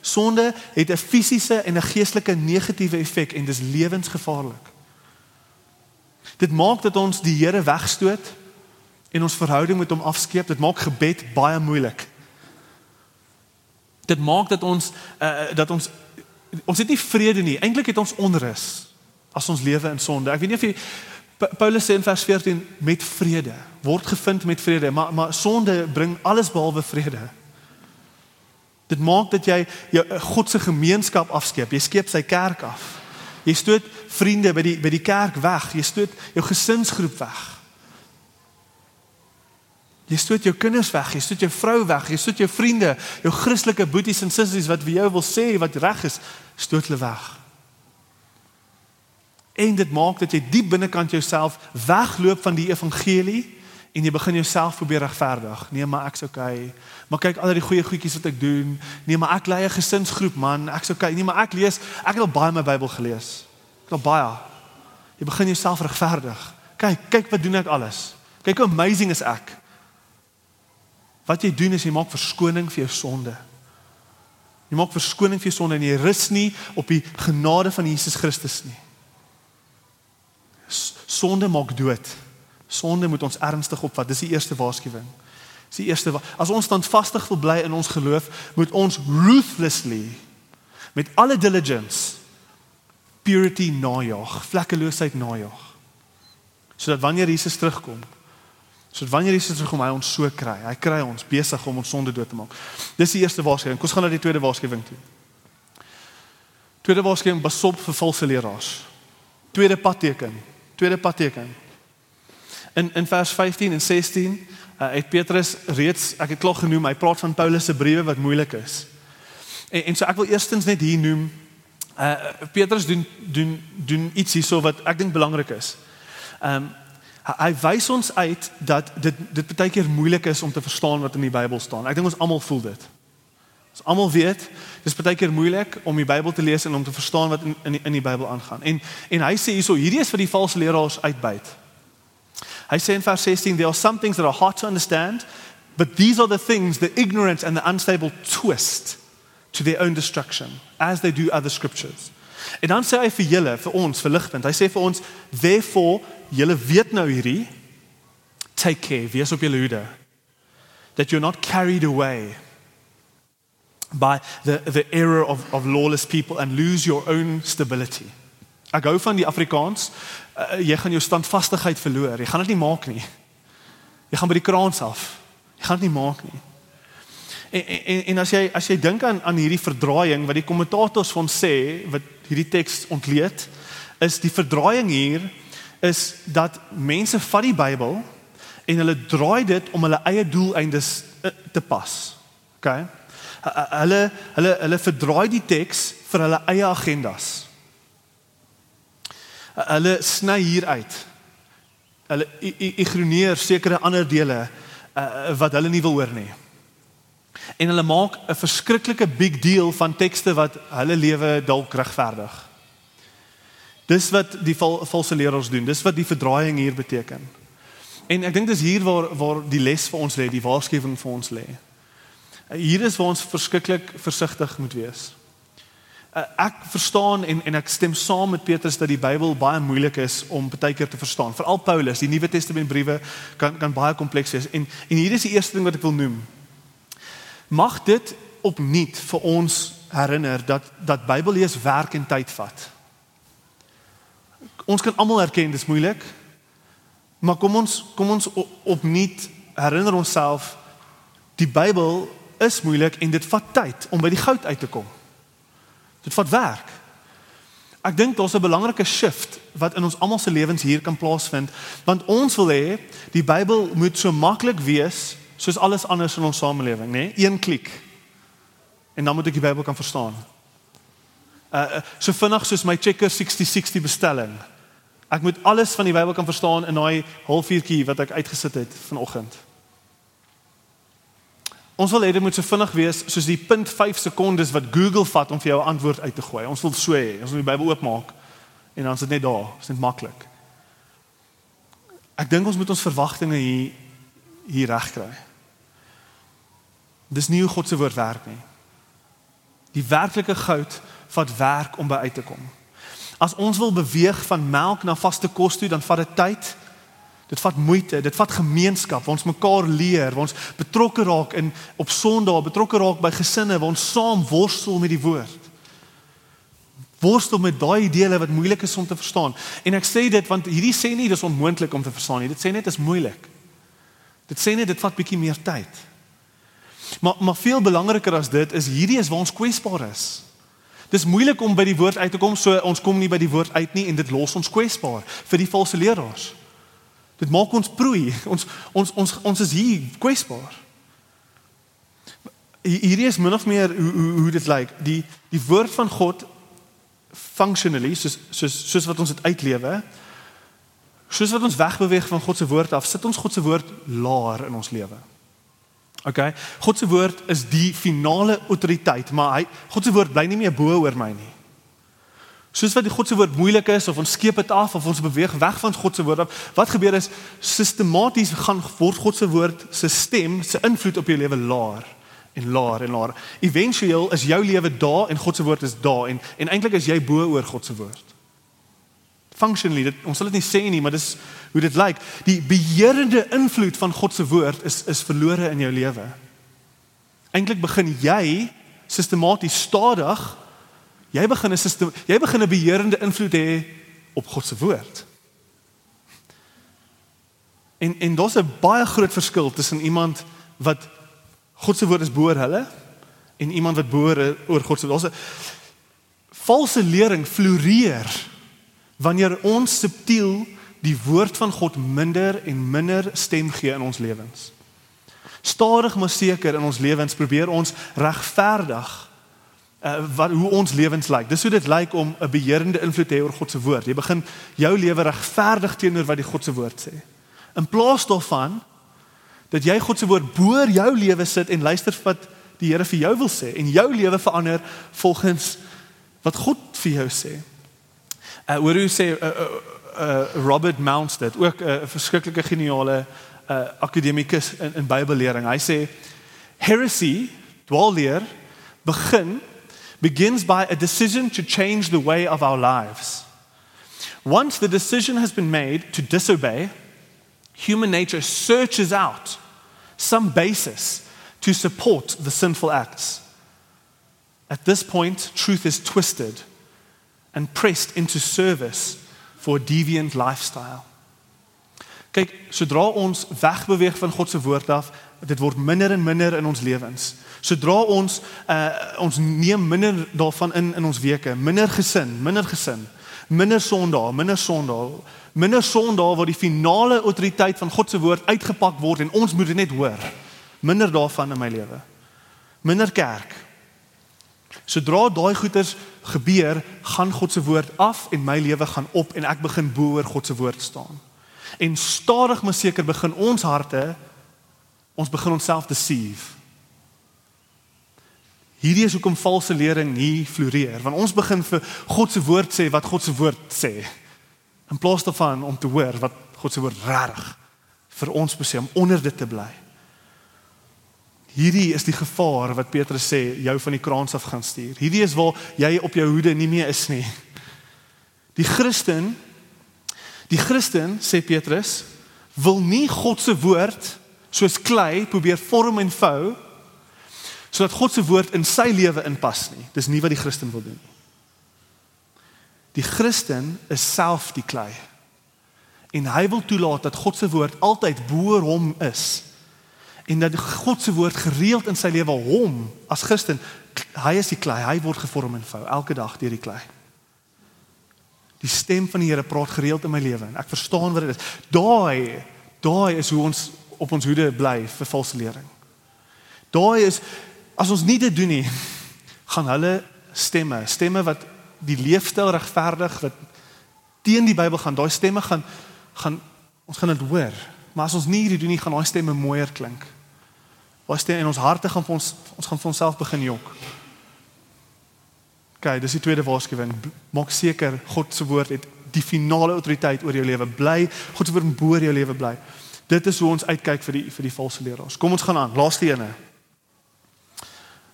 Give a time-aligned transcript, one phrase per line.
[0.02, 4.66] Sonde het 'n fisiese en 'n geestelike negatiewe effek en dis lewensgevaarlik.
[6.36, 8.32] Dit maak dat ons die Here wegstoot
[9.10, 10.46] en ons verhouding met hom afskeep.
[10.46, 12.06] Dit maak gebed baie moeilik.
[14.04, 14.90] Dit maak dat ons
[15.22, 15.88] uh, dat ons
[16.64, 17.58] ons het nie vrede nie.
[17.58, 18.86] Eintlik het ons onrus
[19.32, 20.30] as ons lewe in sonde.
[20.30, 20.74] Ek weet nie of jy
[21.58, 26.18] Paulus sê in vers 14 met vrede word gevind met vrede, maar maar sonde bring
[26.22, 27.28] alles behalwe vrede.
[28.92, 29.62] Dit maak dat jy
[29.94, 31.72] jou eh, God se gemeenskap afskeep.
[31.72, 32.84] Jy skeep sy kerk af.
[33.48, 35.72] Jy stoot vriende by die by die kerk weg.
[35.74, 37.42] Jy stoot jou gesinsgroep weg.
[40.12, 42.90] Jy stoot jou kinders weg, jy stoot jou vrou weg, jy stoot jou vriende,
[43.22, 46.18] jou Christelike boeties en sissies wat vir jou wil sê wat reg is,
[46.60, 47.22] stoot hulle weg.
[49.62, 53.40] En dit maak dat jy diep binnekant jouself wegloop van die evangelie
[53.92, 55.66] en jy begin jouself probeer regverdig.
[55.70, 56.72] Nee, maar ek's okay.
[57.08, 58.78] Maar kyk al die goeie goedjies wat ek doen.
[59.04, 60.68] Nee, maar ek lei 'n gesinsgroep, man.
[60.68, 61.12] Ek's okay.
[61.12, 63.44] Nee, maar ek lees, ek het al baie my Bybel gelees.
[63.84, 64.36] Ek het al baie.
[65.18, 66.54] Jy begin jouself regverdig.
[66.76, 68.14] Kyk, kyk wat doen ek alles.
[68.42, 69.52] Kyk hoe amazing is ek.
[71.26, 73.36] Wat jy doen is jy maak verskoning vir jou sonde.
[74.70, 78.16] Jy maak verskoning vir jou sonde en jy rus nie op die genade van Jesus
[78.16, 78.78] Christus nie.
[81.06, 82.16] Sonde maak dood.
[82.72, 84.08] Sonde moet ons ernstig opvat.
[84.08, 85.06] Dis die eerste waarskuwing.
[85.68, 90.04] Dis die eerste as ons standvastig wil bly in ons geloof, moet ons ruthlessly
[90.92, 92.20] met alle diligence
[93.22, 95.60] purity najag, vlekkeloosheid najag.
[96.76, 98.00] Sodat wanneer Jesus terugkom,
[98.90, 100.58] sodat wanneer Jesus terugkom, hy ons so kry.
[100.66, 102.56] Hy kry ons besig om ons sonde dood te maak.
[102.98, 103.78] Dis die eerste waarskuwing.
[103.78, 104.98] Kom ons gaan na die tweede waarskuwing toe.
[106.82, 108.72] Tweede waarskuwing besop vir valse leraars.
[109.52, 110.34] Tweede padteken
[110.82, 111.54] tweede padteken.
[112.72, 114.46] In in vers 15 en 16
[114.80, 118.16] uh, het Petrus reeds ek het klaar genoem, hy praat van Paulus se briewe wat
[118.16, 118.86] moeilik is.
[119.70, 121.30] En en so ek wil eerstens net hier noem
[122.00, 125.76] uh Petrus doen doen doen iets hierso wat ek dink belangrik is.
[126.40, 126.70] Um
[127.22, 131.14] hy wys ons uit dat dit dit baie keer moeilik is om te verstaan wat
[131.14, 131.86] in die Bybel staan.
[131.86, 132.88] Ek dink ons almal voel dit.
[133.72, 134.48] Ons almal weet,
[134.84, 137.54] dis baie keer moeilik om die Bybel te lees en om te verstaan wat in
[137.64, 138.62] in die, in die Bybel aangaan.
[138.62, 141.56] En en hy sê hierso, hierdie is vir die valse leraars uitbuit.
[142.72, 145.26] Hy sê in vers 16 there are some things that are hard to understand,
[145.76, 148.96] but these are the things the ignorant and the unstable twist
[149.52, 150.48] to their own destruction
[150.80, 152.10] as they do other scriptures.
[152.62, 154.48] En dan sê hy vir julle, vir ons, vir ligpunt.
[154.48, 155.02] Hy sê vir ons,
[155.42, 156.00] therefore,
[156.32, 157.44] julle weet nou hierdie,
[158.56, 159.84] take care, wees op julle hoede.
[160.96, 162.34] That you're not carried away
[163.92, 168.08] by the the error of of lawless people and lose your own stability.
[168.72, 169.90] Ek hou van die Afrikaans.
[170.32, 172.18] Uh, jy gaan jou standvastigheid verloor.
[172.18, 173.02] Jy gaan dit nie maak nie.
[174.12, 175.04] Jy gaan by die kraans af.
[175.58, 176.40] Jy gaan dit nie maak nie.
[177.52, 181.12] En en, en as jy as jy dink aan aan hierdie verdraaiing wat die kommentators
[181.12, 183.44] van sê wat hierdie teks ontleed,
[184.00, 185.28] is die verdraaiing hier
[185.84, 187.98] is dat mense vat die Bybel
[188.64, 191.92] en hulle draai dit om hulle eie doeleindes eh, te pas.
[192.56, 192.68] OK?
[193.42, 194.02] Hulle
[194.38, 197.32] hulle hulle verdraai die teks vir hulle eie agendas.
[199.54, 200.98] Hulle sny hier uit.
[202.08, 202.28] Hulle
[202.80, 204.46] ignoreer sekere ander dele
[204.96, 206.30] uh, wat hulle nie wil hoor nie.
[207.56, 212.48] En hulle maak 'n verskriklike big deal van tekste wat hulle lewe dalk regverdig.
[213.86, 215.64] Dis wat die val, valse leraars doen.
[215.64, 217.20] Dis wat die verdraaiing hier beteken.
[218.06, 221.12] En ek dink dis hier waar waar die les vir ons lê, die waarskuwing vir
[221.12, 221.46] ons lê.
[222.52, 225.12] Hier is waar ons verskriklik versigtig moet wees.
[226.12, 229.96] Uh, ek verstaan en en ek stem saam met Petrus dat die Bybel baie moeilik
[229.96, 231.32] is om baie keer te verstaan.
[231.32, 232.98] Veral Paulus, die Nuwe Testament briewe
[233.40, 234.50] kan kan baie kompleks wees.
[234.52, 236.20] En en hier is die eerste ding wat ek wil noem.
[237.48, 242.68] Mag dit opnuut vir ons herinner dat dat Bybellees werk en tyd vat.
[244.68, 246.04] Ons kan almal erken dis moeilik.
[247.24, 248.28] Maar kom ons kom ons
[248.62, 250.58] opnuut herinner onsself
[251.40, 252.04] die Bybel
[252.36, 254.84] is moeilik en dit vat tyd om by die goud uit te kom.
[256.02, 256.68] Dit vat werk.
[257.82, 261.50] Ek dink daar's 'n belangrike shift wat in ons almal se lewens hier kan plaasvind,
[261.84, 262.78] want ons wil hê
[263.10, 267.12] die Bybel moet so maklik wees soos alles anders in ons samelewing, nê?
[267.14, 267.26] Nee?
[267.26, 267.70] Een klik.
[268.94, 270.14] En dan moet ek die Bybel kan verstaan.
[271.52, 274.38] Uh so vinnig soos my Checker 6060 bestelling.
[275.08, 278.74] Ek moet alles van die Bybel kan verstaan in daai halfuurtjie wat ek uitgesit het
[278.88, 279.34] vanoggend.
[281.76, 285.30] Ons wil hê dit moet so vinnig wees soos die 0.5 sekondes wat Google vat
[285.30, 286.46] om vir jou 'n antwoord uit te gooi.
[286.46, 287.20] Ons wil so hê.
[287.20, 288.12] Ons wil die Bybel oopmaak
[288.74, 289.48] en dan is dit net daar.
[289.56, 290.28] Dit is net maklik.
[292.14, 293.72] Ek dink ons moet ons verwagtinge hier
[294.46, 295.10] hier regkry.
[297.08, 298.40] Dis nie hoe God se woord werk nie.
[299.72, 302.40] Die werklike goud vat werk om by uit te kom.
[303.22, 306.56] As ons wil beweeg van melk na vaste kos toe, dan vat dit tyd.
[307.32, 311.48] Dit vat moeite, dit vat gemeenskap waar ons mekaar leer, waar ons betrokke raak in
[311.80, 315.48] op Sondae, betrokke raak by gesinne waar ons saam worstel met die woord.
[317.00, 319.32] Worstel met daai dele wat moeilik is om te verstaan.
[319.64, 322.28] En ek sê dit want hierdie sê nie dis onmoontlik om te verstaan nie.
[322.34, 323.24] Dit sê net dit is moeilik.
[324.28, 325.80] Dit sê net dit vat bietjie meer tyd.
[327.00, 330.04] Maar maar veel belangriker as dit is hierdie is waar ons kwesbaar is.
[330.92, 333.32] Dis moeilik om by die woord uit te kom, so ons kom nie by die
[333.32, 335.00] woord uit nie en dit los ons kwesbaar
[335.32, 336.34] vir die valse leraars.
[337.22, 338.10] Dit maak ons proei.
[338.26, 340.58] Ons ons ons ons is hier kwesbaar.
[342.66, 344.74] Hierdie is min of meer hoe hoe, hoe dit lyk.
[344.82, 346.26] Die die woord van God
[347.12, 349.78] functionally soos soos soos wat ons dit uitlewe.
[351.12, 354.46] Soos wat ons wegbeweeg van God se woord af, sit ons God se woord laer
[354.48, 354.98] in ons lewe.
[356.08, 356.20] OK.
[356.64, 360.54] God se woord is die finale autoriteit, maar hy God se woord bly nie meer
[360.56, 361.32] bo oor my nie.
[362.52, 365.00] Soos wat die God se woord moeilik is of ons skeep dit af of ons
[365.00, 367.08] beweeg weg van God se woord af, wat gebeur is
[367.40, 371.86] sistematies gaan word God se woord se stem, se invloed op jou lewe laer
[372.32, 373.14] en laer en laer.
[373.40, 376.90] Eventueel is jou lewe daar en God se woord is daar en en eintlik is
[376.92, 378.04] jy bo oor God se woord.
[379.36, 381.16] Functionally, dit, ons sal dit nie sê nie, maar dis
[381.52, 381.96] hoe dit lyk.
[382.28, 386.04] Die beheerende invloed van God se woord is is verlore in jou lewe.
[387.32, 388.52] Eintlik begin jy
[388.92, 390.20] sistematies stadig
[391.12, 393.64] Jy begin 'n system, jy begin 'n beheerende invloed hê
[394.12, 395.04] op God se woord.
[397.78, 400.24] En en daar's 'n baie groot verskil tussen iemand
[400.56, 400.88] wat
[401.52, 402.66] God se woord is bo hulle
[403.36, 405.12] en iemand wat bo oor God se daar's 'n
[406.30, 408.26] valse lering floreer
[408.96, 410.46] wanneer ons subtiel
[410.80, 414.52] die woord van God minder en minder stem gee in ons lewens.
[415.40, 419.10] Stadig maar seker in ons lewens probeer ons regverdig
[419.82, 421.28] uh, wat hoe ons lewens lyk.
[421.28, 423.86] Dis hoe dit lyk om 'n beheerende invloed te hê oor God se woord.
[423.86, 426.94] Jy begin jou lewe regverdig teenoor wat die God se woord sê.
[427.54, 428.62] In plaas daarvan
[429.48, 432.98] dat jy God se woord bo jou lewe sit en luister wat die Here vir
[432.98, 434.60] jou wil sê en jou lewe verander
[434.92, 435.58] volgens
[436.22, 437.40] wat God vir jou sê.
[438.48, 439.46] Uh hoor hoe sê uh, uh,
[439.98, 443.04] uh Robert Mounts dit ook 'n uh, verskriklike geniale
[443.50, 445.46] uh akademikus in in Bybellering.
[445.46, 445.88] Hy sê
[446.56, 447.30] heresy,
[447.64, 448.22] dwaalleer,
[448.82, 449.40] begin
[450.02, 453.24] begins by a decision to change the way of our lives.
[454.24, 456.68] Once the decision has been made to disobey,
[457.54, 459.38] human nature searches out
[459.96, 461.08] some basis
[461.40, 463.20] to support the sinful acts.
[464.50, 466.42] At this point, truth is twisted
[467.34, 469.02] and pressed into service
[469.36, 470.84] for a deviant lifestyle.
[472.12, 474.90] Kyk, sodra ons wegbeweeg van God se woord af,
[475.26, 477.14] dit word minder en minder in ons lewens.
[477.40, 478.68] Sodra ons uh
[479.02, 482.86] ons neem minder daarvan in in ons weke, minder gesin, minder gesin,
[483.28, 485.00] minder sondae, minder sondae,
[485.32, 489.46] minder sondae waar die finale autoriteit van God se woord uitgepak word en ons moet
[489.46, 490.10] dit net hoor.
[490.60, 491.80] Minder daarvan in my lewe.
[492.62, 493.34] Minder kerk.
[494.64, 499.26] Sodra daai goeters gebeur, gaan God se woord af en my lewe gaan op en
[499.26, 501.00] ek begin bo oor God se woord staan.
[501.58, 503.94] En stadig maar seker begin ons harte
[504.94, 506.36] ons begin onsself deceive.
[508.62, 512.68] Hierdie is hoekom valse lering nie floreer, want ons begin vir God se woord sê
[512.70, 513.72] wat God se woord sê.
[514.70, 517.24] In plaas daarvan om te hoor wat God se woord reg
[517.98, 519.50] vir ons besê om onder dit te bly.
[521.32, 524.76] Hierdie is die gevaar wat Petrus sê jou van die kraans af gaan stuur.
[524.78, 527.04] Hierdie is waar jy op jou hoede nie meer is nie.
[528.36, 529.12] Die Christen
[530.32, 531.82] Die Christen, sê Petrus,
[532.40, 533.98] wil nie God se woord
[534.32, 536.32] soos klei probeer vorm en vou
[537.52, 539.66] sodat God se woord in sy lewe inpas nie.
[539.76, 540.92] Dis nie wat die Christen wil doen nie.
[542.72, 544.70] Die Christen is self die klei.
[545.92, 549.24] En hy wil toelaat dat God se woord altyd bo hom is.
[550.08, 553.36] En dat God se woord gereeld in sy lewe hom as Christen,
[554.00, 556.60] hy is die klei, hy word gevorm en vou elke dag deur die klei.
[558.42, 561.12] Die stem van die Here praat gereeld in my lewe en ek verstaan wat dit
[561.12, 561.26] is.
[561.52, 562.24] Daai
[562.62, 563.50] daai is hoe ons
[563.82, 565.48] op ons hoede bly vir valse lering.
[566.54, 567.00] Daai is
[567.58, 568.44] as ons nie dit doen nie,
[569.34, 569.80] gaan hulle
[570.12, 571.24] stemme, stemme wat
[571.62, 573.18] die leefstyl regverdig wat
[574.02, 575.44] teen die Bybel gaan, daai stemme gaan
[575.94, 576.20] gaan
[576.64, 577.34] ons gaan dit hoor.
[577.72, 579.84] Maar as ons nie hierdie doen nie, gaan daai stemme mooier klink.
[580.86, 583.50] Daai stemme in ons harte gaan vir ons ons gaan vir onsself begin jok.
[585.58, 586.72] Okay, dis die tweede waarskuwing.
[587.14, 590.48] Maak seker God se woord het die finale autoriteit oor jou lewe.
[590.58, 592.32] Bly God se woord bo oor jou lewe bly.
[592.92, 594.98] Dit is hoe ons uitkyk vir die vir die valse leraars.
[595.00, 595.54] Kom ons gaan aan.
[595.56, 596.10] Laaste ene.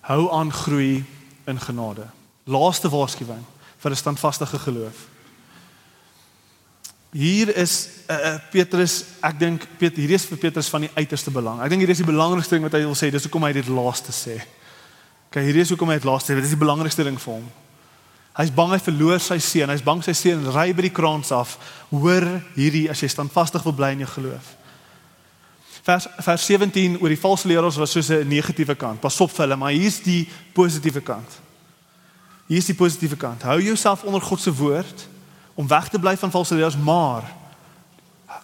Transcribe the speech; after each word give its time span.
Hou 0.09 0.25
aan 0.35 0.51
groei 0.51 1.05
in 1.47 1.61
genade. 1.61 2.09
Laaste 2.49 2.91
waarskuwing 2.91 3.45
vir 3.79 3.91
'n 3.91 3.95
standvaste 3.95 4.45
geloof. 4.45 5.07
Hier 7.11 7.55
is 7.57 7.89
uh, 8.11 8.35
Petrus, 8.51 9.03
ek 9.21 9.39
dink 9.39 9.63
Petrus 9.77 10.05
hier 10.05 10.11
is 10.13 10.25
vir 10.25 10.37
Petrus 10.37 10.69
van 10.69 10.81
die 10.81 10.91
uiterste 10.93 11.31
belang. 11.31 11.61
Ek 11.61 11.69
dink 11.69 11.81
hier 11.81 11.89
is 11.89 12.03
die 12.03 12.05
belangrikste 12.05 12.55
ding 12.55 12.67
wat 12.67 12.75
hy 12.77 12.83
wil 12.85 12.97
sê. 12.97 13.09
Dis 13.09 13.25
hoekom 13.25 13.47
hy 13.47 13.53
dit 13.53 13.67
laaste 13.67 14.11
sê. 14.11 14.35
Kyk, 15.31 15.43
hierdie 15.43 15.61
is 15.61 15.71
hoekom 15.73 15.89
hy 15.89 15.97
dit 15.97 16.05
laaste 16.05 16.33
sê. 16.33 16.35
Dit 16.35 16.45
is 16.45 16.53
die 16.53 16.61
belangrikste 16.65 17.03
ding 17.07 17.17
vir 17.17 17.33
hom. 17.33 17.47
Hy's 18.37 18.53
bang 18.53 18.75
hy 18.75 18.79
verloor 18.79 19.19
sy 19.19 19.39
seun. 19.39 19.69
Hy's 19.69 19.85
bang 19.85 20.03
sy 20.05 20.13
seun 20.13 20.45
ry 20.53 20.69
by 20.73 20.85
die 20.85 20.93
kraans 20.93 21.31
af. 21.31 21.57
Hoor 21.89 22.27
hierdie 22.53 22.89
as 22.91 23.01
jy 23.01 23.09
standvastig 23.09 23.65
wil 23.65 23.73
bly 23.73 23.95
in 23.97 24.05
jou 24.05 24.11
geloof. 24.19 24.58
Vers 25.89 26.05
vers 26.21 26.45
17 26.45 26.99
oor 27.01 27.09
die 27.09 27.17
valse 27.17 27.47
leraars 27.49 27.77
was 27.81 27.91
soos 27.91 28.09
'n 28.13 28.27
negatiewe 28.27 28.75
kant. 28.75 28.99
Pas 28.99 29.21
op 29.21 29.31
vir 29.31 29.45
hulle, 29.45 29.55
maar 29.55 29.71
hier's 29.71 30.01
die 30.01 30.29
positiewe 30.53 31.01
kant. 31.01 31.39
Hier's 32.45 32.65
die 32.65 32.75
positiewe 32.75 33.15
kant. 33.15 33.41
Hou 33.41 33.61
jouself 33.61 34.03
onder 34.03 34.21
God 34.21 34.39
se 34.39 34.53
woord 34.53 35.07
om 35.55 35.67
weg 35.67 35.89
te 35.89 35.99
bly 35.99 36.17
van 36.17 36.31
valse 36.31 36.55
leraars, 36.55 36.77
maar 36.77 37.35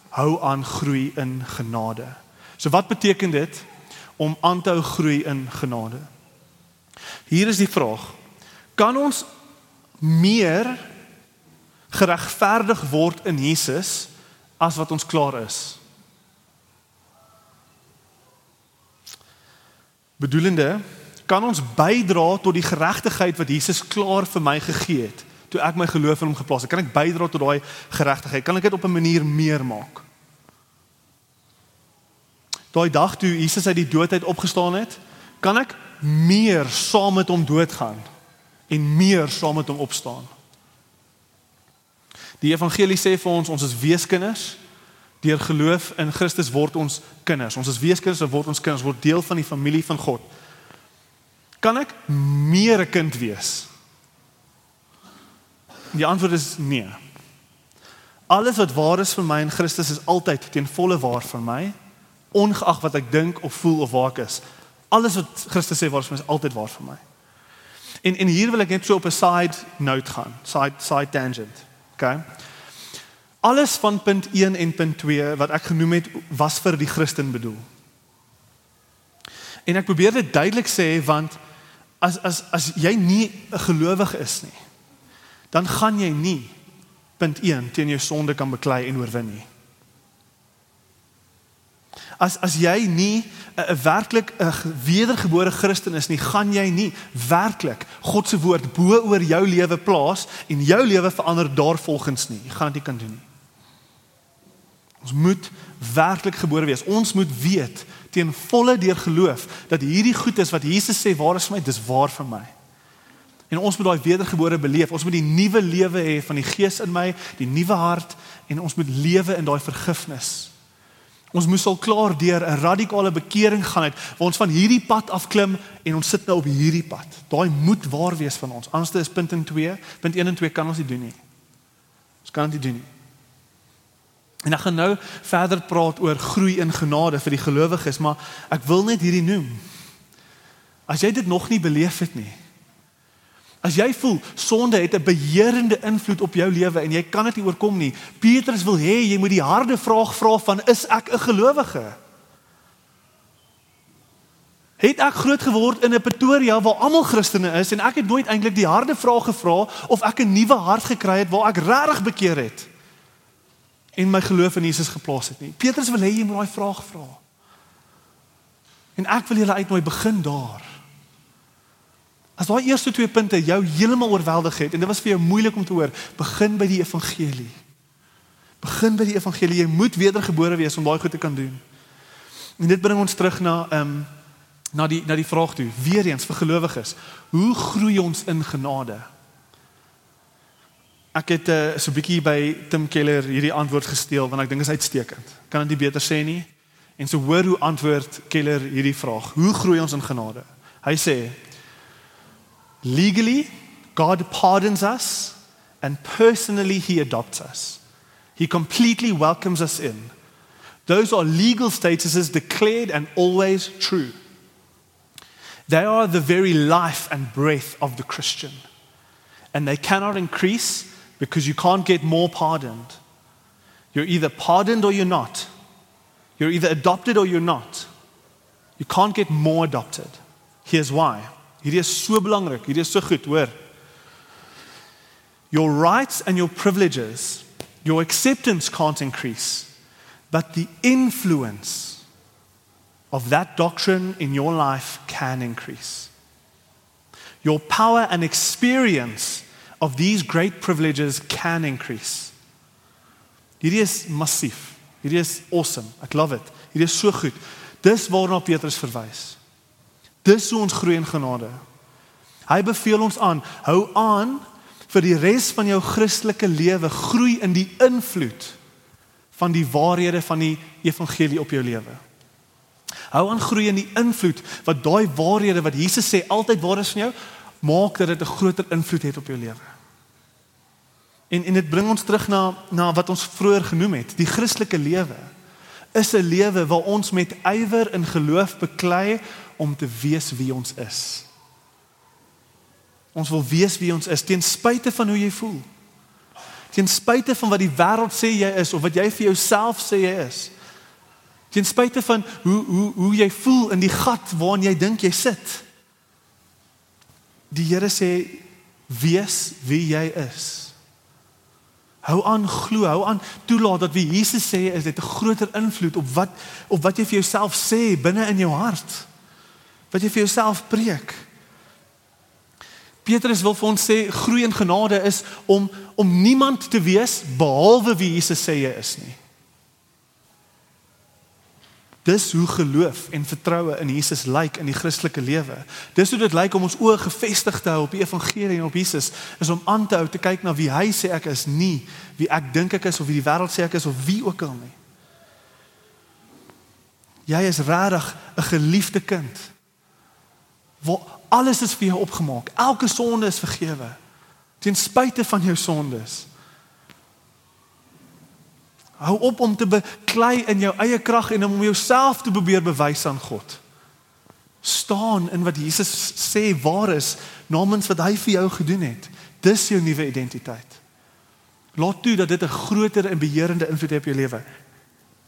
hou 0.10 0.42
aan 0.42 0.66
groei 0.66 1.12
in 1.16 1.44
genade. 1.46 2.08
So 2.58 2.70
wat 2.70 2.88
beteken 2.88 3.32
dit 3.32 3.64
om 4.16 4.38
aan 4.42 4.62
te 4.62 4.70
hou 4.70 4.82
groei 4.82 5.24
in 5.24 5.48
genade? 5.52 6.00
Hier 7.28 7.48
is 7.48 7.58
die 7.58 7.70
vraag. 7.70 8.14
Kan 8.76 8.98
ons 8.98 9.26
meer 10.00 10.78
geregverdig 11.90 12.90
word 12.90 13.26
in 13.26 13.38
Jesus 13.38 14.08
as 14.58 14.76
wat 14.76 14.92
ons 14.92 15.06
klaar 15.06 15.42
is? 15.46 15.78
Bedoelende, 20.16 20.80
kan 21.26 21.44
ons 21.44 21.62
bydra 21.76 22.38
tot 22.38 22.54
die 22.54 22.66
geregtigheid 22.66 23.38
wat 23.38 23.50
Jesus 23.50 23.82
klaar 23.88 24.28
vir 24.30 24.42
my 24.42 24.60
gegee 24.60 25.08
het 25.10 25.26
toe 25.56 25.62
ek 25.64 25.78
my 25.80 25.86
geloof 25.88 26.20
in 26.22 26.28
hom 26.28 26.36
geplaas 26.36 26.66
het? 26.66 26.72
Kan 26.72 26.82
ek 26.82 26.92
bydra 26.92 27.30
tot 27.32 27.40
daai 27.40 27.62
geregtigheid? 27.96 28.44
Kan 28.44 28.58
ek 28.60 28.68
dit 28.68 28.74
op 28.76 28.84
'n 28.84 28.92
manier 28.92 29.24
meer 29.26 29.64
maak? 29.66 30.02
Daai 32.76 32.90
dag 32.90 33.16
toe 33.16 33.30
Jesus 33.40 33.68
uit 33.68 33.76
die 33.76 33.88
dood 33.88 34.12
uit 34.12 34.24
opgestaan 34.24 34.74
het, 34.74 35.00
kan 35.40 35.58
ek 35.58 35.76
meer 36.00 36.68
saam 36.68 37.14
met 37.14 37.28
hom 37.28 37.46
doodgaan 37.46 38.02
en 38.68 38.96
meer 38.98 39.30
saam 39.30 39.56
met 39.56 39.68
hom 39.68 39.78
opstaan. 39.78 40.28
Die 42.40 42.52
evangelie 42.52 42.98
sê 42.98 43.16
vir 43.18 43.32
ons 43.32 43.50
ons 43.50 43.64
is 43.64 43.80
weeskinders. 43.80 44.58
Deur 45.26 45.40
geloof 45.42 45.94
in 45.98 46.12
Christus 46.14 46.52
word 46.54 46.76
ons 46.78 47.00
kinders. 47.26 47.58
Ons 47.58 47.72
is 47.72 47.80
weeskinders 47.82 48.22
en 48.22 48.30
word 48.30 48.52
ons 48.52 48.62
kinders, 48.62 48.86
word 48.86 49.02
deel 49.02 49.24
van 49.26 49.40
die 49.42 49.48
familie 49.48 49.82
van 49.86 49.98
God. 49.98 50.22
Kan 51.60 51.80
ek 51.82 51.96
meer 52.52 52.80
'n 52.86 52.90
kind 52.90 53.18
wees? 53.18 53.66
Die 55.98 56.06
antwoord 56.06 56.32
is 56.32 56.58
nee. 56.58 56.88
Alles 58.28 58.58
wat 58.58 58.74
waar 58.74 59.00
is 59.00 59.14
vir 59.14 59.24
my 59.24 59.42
in 59.42 59.52
Christus 59.52 59.90
is 59.90 60.06
altyd 60.06 60.52
ten 60.52 60.68
volle 60.68 60.98
waar 61.00 61.22
vir 61.22 61.42
my, 61.42 61.74
ongeag 62.32 62.82
wat 62.82 62.96
ek 62.96 63.12
dink 63.12 63.44
of 63.44 63.54
voel 63.54 63.82
of 63.82 63.92
waar 63.92 64.10
ek 64.10 64.18
is. 64.26 64.42
Alles 64.90 65.16
wat 65.16 65.46
Christus 65.50 65.84
sê 65.84 65.90
waar 65.90 66.06
is 66.06 66.28
altyd 66.28 66.54
waar 66.54 66.70
vir 66.70 66.86
my. 66.86 66.98
En 68.02 68.16
en 68.16 68.28
hier 68.28 68.52
wil 68.52 68.60
ek 68.60 68.70
net 68.70 68.86
so 68.86 68.96
op 68.96 69.06
'n 69.06 69.12
side 69.12 69.56
note 69.78 70.12
gaan, 70.12 70.34
side 70.44 70.74
side 70.78 71.10
tangent. 71.10 71.64
Okay? 71.94 72.20
Alles 73.46 73.76
van 73.78 74.02
punt 74.02 74.28
1 74.34 74.56
en 74.56 74.74
punt 74.74 74.98
2 74.98 75.36
wat 75.38 75.52
ek 75.54 75.68
genoem 75.70 76.00
het 76.00 76.08
was 76.34 76.58
vir 76.64 76.78
die 76.82 76.90
Christen 76.90 77.30
bedoel. 77.30 77.58
En 79.70 79.78
ek 79.78 79.86
probeer 79.86 80.16
dit 80.18 80.32
duidelik 80.34 80.70
sê 80.70 80.88
want 81.06 81.38
as 82.02 82.18
as 82.26 82.42
as 82.54 82.72
jy 82.74 82.96
nie 82.98 83.30
'n 83.30 83.60
gelowige 83.68 84.18
is 84.18 84.42
nie, 84.42 84.60
dan 85.54 85.68
gaan 85.68 86.00
jy 86.00 86.10
nie 86.10 86.50
punt 87.18 87.40
1 87.44 87.72
teen 87.72 87.90
jou 87.94 88.00
sonde 88.00 88.34
kan 88.34 88.50
beklei 88.50 88.88
en 88.88 88.98
oorwin 88.98 89.30
nie. 89.30 89.46
As 92.18 92.38
as 92.42 92.56
jy 92.56 92.88
nie 92.88 93.30
'n 93.58 93.78
werklik 93.84 94.34
'n 94.40 94.54
wedergebore 94.86 95.52
Christen 95.52 95.94
is 95.94 96.08
nie, 96.08 96.18
gaan 96.18 96.54
jy 96.54 96.70
nie 96.70 96.94
werklik 97.28 97.86
God 98.02 98.28
se 98.28 98.40
woord 98.40 98.74
bo 98.74 99.06
oor 99.06 99.22
jou 99.22 99.48
lewe 99.48 99.78
plaas 99.78 100.28
en 100.48 100.64
jou 100.64 100.86
lewe 100.86 101.12
verander 101.12 101.56
daarvolgens 101.56 102.30
nie. 102.30 102.42
Jy 102.44 102.52
gaan 102.52 102.74
dit 102.74 102.76
nie 102.76 102.82
kan 102.82 102.98
doen 102.98 103.12
nie. 103.12 103.35
Ons 105.06 105.14
moet 105.14 105.52
werklik 105.94 106.36
gebore 106.42 106.66
wees. 106.66 106.82
Ons 106.90 107.14
moet 107.14 107.30
weet 107.42 107.86
teen 108.10 108.32
volle 108.34 108.78
deur 108.82 108.98
geloof 108.98 109.44
dat 109.70 109.84
hierdie 109.86 110.16
goed 110.18 110.40
is 110.42 110.50
wat 110.50 110.64
Jesus 110.66 110.98
sê 110.98 111.12
waar 111.20 111.38
is 111.38 111.46
vir 111.46 111.58
my, 111.58 111.62
dis 111.62 111.82
waar 111.86 112.10
vir 112.10 112.26
my. 112.26 112.42
En 113.54 113.62
ons 113.62 113.78
moet 113.78 113.86
daai 113.86 114.08
wedergebore 114.08 114.58
beleef. 114.58 114.92
Ons 114.96 115.04
moet 115.06 115.20
die 115.20 115.26
nuwe 115.26 115.62
lewe 115.62 116.02
hê 116.02 116.16
van 116.26 116.40
die 116.40 116.48
Gees 116.48 116.80
in 116.82 116.90
my, 116.96 117.12
die 117.38 117.46
nuwe 117.46 117.78
hart 117.78 118.16
en 118.50 118.64
ons 118.66 118.74
moet 118.80 118.90
lewe 118.90 119.38
in 119.38 119.46
daai 119.46 119.60
vergifnis. 119.62 120.32
Ons 121.36 121.52
moes 121.52 121.68
al 121.70 121.78
klaar 121.78 122.18
deur 122.18 122.42
'n 122.42 122.62
radikale 122.64 123.12
bekering 123.12 123.62
gaan 123.68 123.92
het 123.92 124.00
waar 124.18 124.32
ons 124.32 124.42
van 124.42 124.50
hierdie 124.50 124.82
pad 124.82 125.10
afklim 125.10 125.58
en 125.84 125.96
ons 125.96 126.10
sit 126.10 126.26
nou 126.26 126.38
op 126.38 126.50
hierdie 126.50 126.84
pad. 126.84 127.06
Daai 127.30 127.50
moet 127.50 127.86
waar 127.86 128.18
wees 128.18 128.36
van 128.36 128.52
ons. 128.52 128.72
Anders 128.72 128.96
is 128.96 129.10
punt 129.10 129.30
2, 129.46 129.78
punt 130.00 130.16
1 130.16 130.28
en 130.28 130.36
2 130.36 130.50
kan 130.50 130.68
ons 130.68 130.78
nie 130.78 130.88
doen 130.88 131.02
nie. 131.02 131.16
Ons 132.22 132.32
kan 132.32 132.50
dit 132.50 132.62
doen 132.62 132.74
nie. 132.74 132.95
En 134.46 134.54
ek 134.54 134.60
gaan 134.60 134.78
nou 134.78 134.92
verder 135.26 135.62
praat 135.66 136.00
oor 136.00 136.16
groei 136.16 136.60
in 136.62 136.72
genade 136.72 137.20
vir 137.20 137.36
die 137.36 137.44
gelowiges, 137.44 137.98
maar 137.98 138.18
ek 138.54 138.64
wil 138.70 138.84
net 138.86 139.02
hierdie 139.02 139.26
noem. 139.26 139.48
As 140.86 141.02
jy 141.02 141.12
dit 141.12 141.28
nog 141.28 141.50
nie 141.50 141.60
beleef 141.60 142.00
het 142.00 142.14
nie, 142.16 142.30
As 143.66 143.74
jy 143.80 143.88
voel 143.98 144.20
sonde 144.38 144.78
het 144.78 144.94
'n 144.94 145.04
beheerende 145.04 145.80
invloed 145.82 146.22
op 146.22 146.34
jou 146.34 146.52
lewe 146.52 146.80
en 146.80 146.92
jy 146.92 147.04
kan 147.04 147.26
dit 147.26 147.36
nie 147.36 147.46
oorkom 147.46 147.78
nie. 147.78 147.94
Petrus 148.20 148.64
wil 148.64 148.78
hê 148.78 149.10
jy 149.10 149.18
moet 149.18 149.30
die 149.30 149.42
harde 149.42 149.78
vraag 149.78 150.16
vra 150.16 150.38
van 150.38 150.62
is 150.66 150.86
ek 150.88 151.10
'n 151.12 151.20
gelowige? 151.20 151.94
Het 154.78 155.00
ek 155.00 155.14
groot 155.14 155.42
geword 155.42 155.84
in 155.84 155.94
'n 155.94 156.02
Pretoria 156.02 156.62
waar 156.62 156.74
almal 156.74 157.04
Christene 157.04 157.52
is 157.60 157.72
en 157.72 157.80
ek 157.80 157.96
het 157.96 158.08
nooit 158.08 158.28
eintlik 158.28 158.56
die 158.56 158.68
harde 158.68 158.96
vraag 158.96 159.24
gevra 159.24 159.68
of 159.88 160.02
ek 160.02 160.20
'n 160.20 160.34
nuwe 160.34 160.54
hart 160.54 160.84
gekry 160.84 161.18
het 161.18 161.30
waar 161.30 161.50
ek 161.50 161.58
regtig 161.58 162.04
bekeer 162.04 162.38
het 162.38 162.68
en 163.96 164.10
my 164.10 164.22
geloof 164.22 164.56
in 164.56 164.64
Jesus 164.64 164.88
geplaas 164.92 165.30
het 165.32 165.40
nie. 165.40 165.54
Petrus 165.58 165.90
wil 165.90 166.04
hê 166.04 166.12
jy 166.12 166.24
moet 166.28 166.44
daai 166.44 166.54
vraag 166.54 166.82
vra. 166.86 167.06
En 168.96 169.08
ek 169.18 169.28
wil 169.28 169.44
julle 169.44 169.60
uitnooi 169.60 169.82
begin 169.82 170.22
daar. 170.24 170.64
As 172.36 172.48
daai 172.52 172.68
eerste 172.68 172.92
twee 172.92 173.08
punte 173.08 173.40
jou 173.44 173.62
heeltemal 173.78 174.12
oorweldig 174.12 174.58
het 174.58 174.74
en 174.74 174.84
dit 174.84 174.90
was 174.90 175.00
vir 175.04 175.16
jou 175.16 175.22
moeilik 175.22 175.56
om 175.56 175.66
te 175.66 175.74
hoor, 175.74 175.94
begin 176.18 176.58
by 176.60 176.68
die 176.68 176.82
evangelie. 176.84 177.52
Begin 178.64 179.00
by 179.00 179.08
die 179.08 179.16
evangelie. 179.16 179.62
Jy 179.64 179.70
moet 179.72 179.96
wedergebore 179.96 180.60
wees 180.60 180.78
om 180.78 180.84
daai 180.88 181.00
goed 181.00 181.16
te 181.16 181.22
kan 181.22 181.36
doen. 181.36 181.54
En 182.60 182.68
dit 182.68 182.82
bring 182.82 183.00
ons 183.00 183.14
terug 183.14 183.40
na 183.40 183.64
ehm 183.70 183.82
um, 183.82 184.06
na 184.76 184.90
die 184.92 185.04
na 185.08 185.16
die 185.16 185.28
vraag 185.28 185.54
toe, 185.56 185.70
weer 185.84 186.04
eens 186.06 186.26
vir 186.28 186.36
gelowiges. 186.36 186.96
Hoe 187.32 187.56
groei 187.56 188.00
ons 188.00 188.26
in 188.28 188.44
genade? 188.44 188.98
Ek 191.16 191.30
het 191.32 191.48
uh, 191.48 191.78
so 191.80 191.92
'n 191.92 191.96
bietjie 191.96 192.22
by 192.22 192.68
Tim 192.70 192.88
Keller 192.92 193.24
hierdie 193.24 193.54
antwoord 193.54 193.88
gesteel 193.88 194.28
want 194.28 194.42
ek 194.42 194.50
dink 194.50 194.62
is 194.62 194.70
uitstekend. 194.70 195.28
Kan 195.48 195.64
dit 195.64 195.70
nie 195.70 195.88
beter 195.88 196.02
sê 196.04 196.24
nie? 196.28 196.44
En 197.00 197.08
so 197.08 197.20
hoor 197.20 197.44
hoe 197.44 197.60
antwoord 197.60 198.20
Keller 198.28 198.60
hierdie 198.60 198.96
vraag. 198.96 199.32
Hoe 199.34 199.54
groei 199.54 199.80
ons 199.80 199.94
in 199.96 200.04
genade? 200.04 200.44
Hy 200.84 200.96
sê 200.96 201.32
Legally, 202.84 203.48
God 203.96 204.30
pardons 204.30 204.84
us, 204.84 205.34
and 205.82 205.98
personally, 206.04 206.80
He 206.80 207.00
adopts 207.00 207.42
us. 207.42 207.80
He 208.36 208.48
completely 208.48 209.12
welcomes 209.12 209.62
us 209.62 209.80
in. 209.80 210.12
Those 210.86 211.14
are 211.14 211.24
legal 211.24 211.72
statuses 211.72 212.32
declared 212.32 212.92
and 212.92 213.08
always 213.16 213.72
true. 213.80 214.12
They 215.68 215.84
are 215.84 216.08
the 216.08 216.20
very 216.20 216.54
life 216.54 217.08
and 217.10 217.34
breath 217.34 217.76
of 217.82 217.96
the 217.96 218.04
Christian. 218.04 218.52
And 219.54 219.68
they 219.68 219.78
cannot 219.78 220.18
increase 220.18 220.95
because 221.20 221.48
you 221.48 221.54
can't 221.54 221.86
get 221.86 222.04
more 222.04 222.30
pardoned. 222.30 222.96
You're 223.94 224.06
either 224.06 224.30
pardoned 224.30 224.84
or 224.84 224.92
you're 224.92 225.06
not. 225.06 225.48
You're 226.38 226.52
either 226.52 226.70
adopted 226.70 227.18
or 227.18 227.26
you're 227.26 227.42
not. 227.42 227.86
You 228.78 228.86
can't 228.86 229.16
get 229.16 229.30
more 229.30 229.66
adopted. 229.66 230.10
Here's 230.66 230.92
why 230.92 231.28
Hierdie 231.64 231.80
is 231.80 231.88
so 231.88 232.20
belangrik. 232.20 232.66
Hierdie 232.66 232.80
is 232.80 232.90
so 232.90 233.02
goed, 233.02 233.26
hoor. 233.26 233.48
Your 235.50 235.72
rights 235.72 236.22
and 236.22 236.38
your 236.38 236.50
privileges, 236.50 237.44
your 237.84 238.02
acceptance 238.02 238.68
can't 238.68 239.02
increase, 239.02 239.74
but 240.30 240.54
the 240.54 240.68
influence 240.84 242.04
of 243.14 243.30
that 243.30 243.56
doctrine 243.56 244.16
in 244.20 244.34
your 244.34 244.54
life 244.54 245.00
can 245.08 245.42
increase. 245.42 246.10
Your 247.42 247.60
power 247.60 248.08
and 248.10 248.24
experience 248.24 249.45
of 249.82 249.96
these 249.96 250.24
great 250.24 250.62
privileges 250.62 251.20
can 251.28 251.66
increase. 251.66 252.32
Hierdie 253.60 253.82
is 253.82 254.06
massief. 254.08 254.76
Hierdie 255.04 255.20
is 255.20 255.42
awesome. 255.52 255.88
Ek 256.04 256.14
love 256.14 256.36
it. 256.36 256.52
Hierdie 256.74 256.90
is 256.90 256.98
so 256.98 257.12
goed. 257.12 257.34
Dis 257.82 258.08
waarna 258.10 258.40
Petrus 258.44 258.78
verwys. 258.78 259.36
Dis 260.26 260.50
hoe 260.52 260.62
ons 260.66 260.74
groei 260.74 260.98
in 260.98 261.06
genade. 261.06 261.50
Hy 262.50 262.62
beveel 262.66 263.02
ons 263.02 263.18
aan, 263.22 263.42
hou 263.66 263.88
aan 263.98 264.38
vir 264.94 265.06
die 265.06 265.18
res 265.18 265.52
van 265.56 265.70
jou 265.70 265.80
Christelike 265.82 266.48
lewe 266.50 266.90
groei 266.94 267.40
in 267.46 267.56
die 267.56 267.68
invloed 267.84 268.52
van 269.36 269.52
die 269.52 269.66
waarhede 269.68 270.22
van 270.24 270.40
die 270.40 270.56
evangelie 270.86 271.42
op 271.42 271.52
jou 271.52 271.62
lewe. 271.66 271.96
Hou 273.12 273.26
aan 273.32 273.42
groei 273.42 273.68
in 273.72 273.80
die 273.82 273.90
invloed 274.00 274.40
wat 274.68 274.84
daai 274.86 275.10
waarhede 275.18 275.64
wat 275.66 275.76
Jesus 275.78 276.08
sê 276.08 276.24
altyd 276.32 276.62
waar 276.64 276.82
is 276.82 276.94
van 276.96 277.08
jou, 277.08 277.12
maak 277.60 277.98
dat 277.98 278.08
dit 278.08 278.22
'n 278.22 278.36
groter 278.38 278.66
invloed 278.70 279.02
het 279.02 279.18
op 279.18 279.28
jou 279.28 279.40
lewe. 279.40 279.66
En 281.28 281.44
en 281.44 281.54
dit 281.54 281.70
bring 281.70 281.90
ons 281.90 282.04
terug 282.04 282.28
na 282.28 282.54
na 282.70 282.94
wat 282.94 283.10
ons 283.10 283.24
vroeër 283.24 283.64
genoem 283.64 283.94
het, 283.94 284.14
die 284.18 284.26
Christelike 284.26 284.78
lewe 284.78 285.16
is 285.92 286.12
'n 286.12 286.28
lewe 286.28 286.66
waar 286.66 286.84
ons 286.84 287.12
met 287.12 287.36
ywer 287.44 287.94
in 287.94 288.06
geloof 288.06 288.58
beklei 288.58 289.20
om 289.56 289.76
te 289.76 289.88
weet 290.02 290.38
wie 290.38 290.54
ons 290.54 290.74
is. 290.74 291.26
Ons 293.12 293.30
wil 293.30 293.46
weet 293.46 293.78
wie 293.78 293.94
ons 293.94 294.08
is 294.08 294.22
ten 294.22 294.42
spyte 294.42 294.92
van 294.92 295.08
hoe 295.08 295.20
jy 295.20 295.32
voel. 295.32 295.62
Ten 296.70 296.88
spyte 296.88 297.36
van 297.36 297.50
wat 297.50 297.60
die 297.60 297.72
wêreld 297.72 298.14
sê 298.14 298.28
jy 298.28 298.50
is 298.60 298.74
of 298.74 298.82
wat 298.82 298.94
jy 298.94 299.12
vir 299.12 299.26
jouself 299.26 299.80
sê 299.80 299.96
jy 299.96 300.28
is. 300.28 300.50
Ten 301.50 301.66
spyte 301.66 302.02
van 302.02 302.26
hoe 302.44 302.66
hoe 302.66 302.94
hoe 302.94 303.16
jy 303.16 303.30
voel 303.32 303.70
in 303.72 303.80
die 303.80 303.90
gat 303.90 304.34
waarin 304.38 304.64
jy 304.68 304.78
dink 304.78 305.02
jy 305.02 305.12
sit. 305.12 305.64
Die 307.56 307.66
Here 307.70 307.90
sê 307.90 308.28
wees 308.92 309.56
wie 309.66 309.94
jy 309.94 310.06
is. 310.28 310.74
Hou 312.06 312.20
aan 312.28 312.46
glo, 312.50 312.86
hou 312.86 313.06
aan 313.08 313.22
toelaat 313.50 313.88
dat 313.88 313.96
wie 313.96 314.06
Jesus 314.12 314.46
sê 314.52 314.68
is 314.76 314.84
dit 314.84 314.98
'n 314.98 315.02
groter 315.02 315.50
invloed 315.56 315.96
op 315.96 316.08
wat 316.14 316.30
op 316.68 316.84
wat 316.84 316.98
jy 316.98 317.06
vir 317.06 317.20
jouself 317.22 317.56
sê 317.56 317.98
binne 317.98 318.28
in 318.28 318.38
jou 318.38 318.52
hart 318.52 319.08
wat 319.90 320.02
jy 320.02 320.10
vir 320.10 320.26
jouself 320.26 320.64
preek. 320.68 321.16
Petrus 323.04 323.42
wil 323.42 323.54
vir 323.54 323.70
ons 323.70 323.90
sê 323.90 324.08
groei 324.12 324.44
in 324.44 324.54
genade 324.54 325.02
is 325.04 325.24
om 325.46 325.70
om 325.96 326.22
niemand 326.22 326.70
te 326.70 326.82
wees 326.82 327.22
behalwe 327.38 327.96
wie 327.96 328.14
Jesus 328.14 328.42
sê 328.44 328.54
jy 328.54 328.74
is 328.80 328.98
nie. 328.98 329.16
Dis 332.06 332.32
hoe 332.32 332.48
geloof 332.48 333.10
en 333.10 333.26
vertroue 333.26 333.80
in 333.80 333.90
Jesus 333.90 334.28
lyk 334.30 334.60
in 334.62 334.68
die 334.70 334.78
Christelike 334.78 335.22
lewe. 335.22 335.58
Dis 335.98 336.10
hoe 336.10 336.20
dit 336.20 336.34
lyk 336.38 336.54
om 336.54 336.68
ons 336.68 336.78
oë 336.78 337.00
gefestig 337.02 337.58
te 337.66 337.72
hou 337.74 337.88
op 337.88 337.96
die 337.96 338.04
evangelie 338.04 338.60
en 338.60 338.68
op 338.68 338.78
Jesus, 338.78 339.10
is 339.42 339.50
om 339.50 339.62
aan 339.66 339.88
te 339.90 339.98
hou 339.98 340.06
te 340.10 340.22
kyk 340.22 340.46
na 340.46 340.54
wie 340.54 340.70
hy 340.70 340.92
sê 340.94 341.10
ek 341.16 341.26
is, 341.32 341.48
nie 341.50 341.82
wie 342.20 342.30
ek 342.30 342.52
dink 342.54 342.76
ek 342.78 342.86
is 342.92 343.02
of 343.02 343.10
wie 343.10 343.18
die 343.18 343.26
wêreld 343.26 343.50
sê 343.50 343.66
ek 343.66 343.80
is 343.80 343.90
of 343.90 344.06
wie 344.06 344.20
ook 344.22 344.46
al 344.46 344.54
nie. 344.54 344.76
Jy 347.34 347.42
is 347.50 347.64
regtig 347.66 348.16
'n 348.38 348.48
geliefde 348.54 349.02
kind 349.02 349.40
waar 350.86 351.02
alles 351.30 351.62
is 351.62 351.74
vir 351.74 351.88
jou 351.88 352.00
opgemaak. 352.00 352.52
Elke 352.54 352.88
sonde 352.88 353.26
is 353.26 353.40
vergewe. 353.40 353.90
Ten 354.60 354.76
spyte 354.76 355.26
van 355.26 355.42
jou 355.42 355.56
sondes. 355.56 356.28
Hou 359.06 359.20
op 359.20 359.40
om 359.40 359.56
te 359.56 359.68
beklei 359.70 360.44
in 360.50 360.64
jou 360.64 360.74
eie 360.82 360.98
krag 361.00 361.32
en 361.36 361.46
om 361.46 361.62
jouself 361.64 362.24
te 362.26 362.32
probeer 362.32 362.64
bewys 362.66 363.06
aan 363.06 363.20
God. 363.22 363.60
Staan 364.66 365.30
in 365.32 365.44
wat 365.46 365.60
Jesus 365.62 365.92
sê 366.18 366.56
waar 366.62 366.90
is 366.90 367.16
namens 367.48 367.88
wat 367.92 368.02
hy 368.02 368.16
vir 368.18 368.34
jou 368.40 368.48
gedoen 368.50 368.88
het. 368.88 369.10
Dis 369.46 369.68
jou 369.70 369.82
nuwe 369.82 370.08
identiteit. 370.08 370.82
Laat 371.78 372.02
toe 372.02 372.16
dat 372.16 372.28
dit 372.28 372.44
'n 372.44 372.48
groter 372.48 373.06
en 373.06 373.18
beheerende 373.18 373.70
invloed 373.70 373.90
het 373.90 374.00
op 374.00 374.06
jou 374.06 374.16
lewe. 374.16 374.44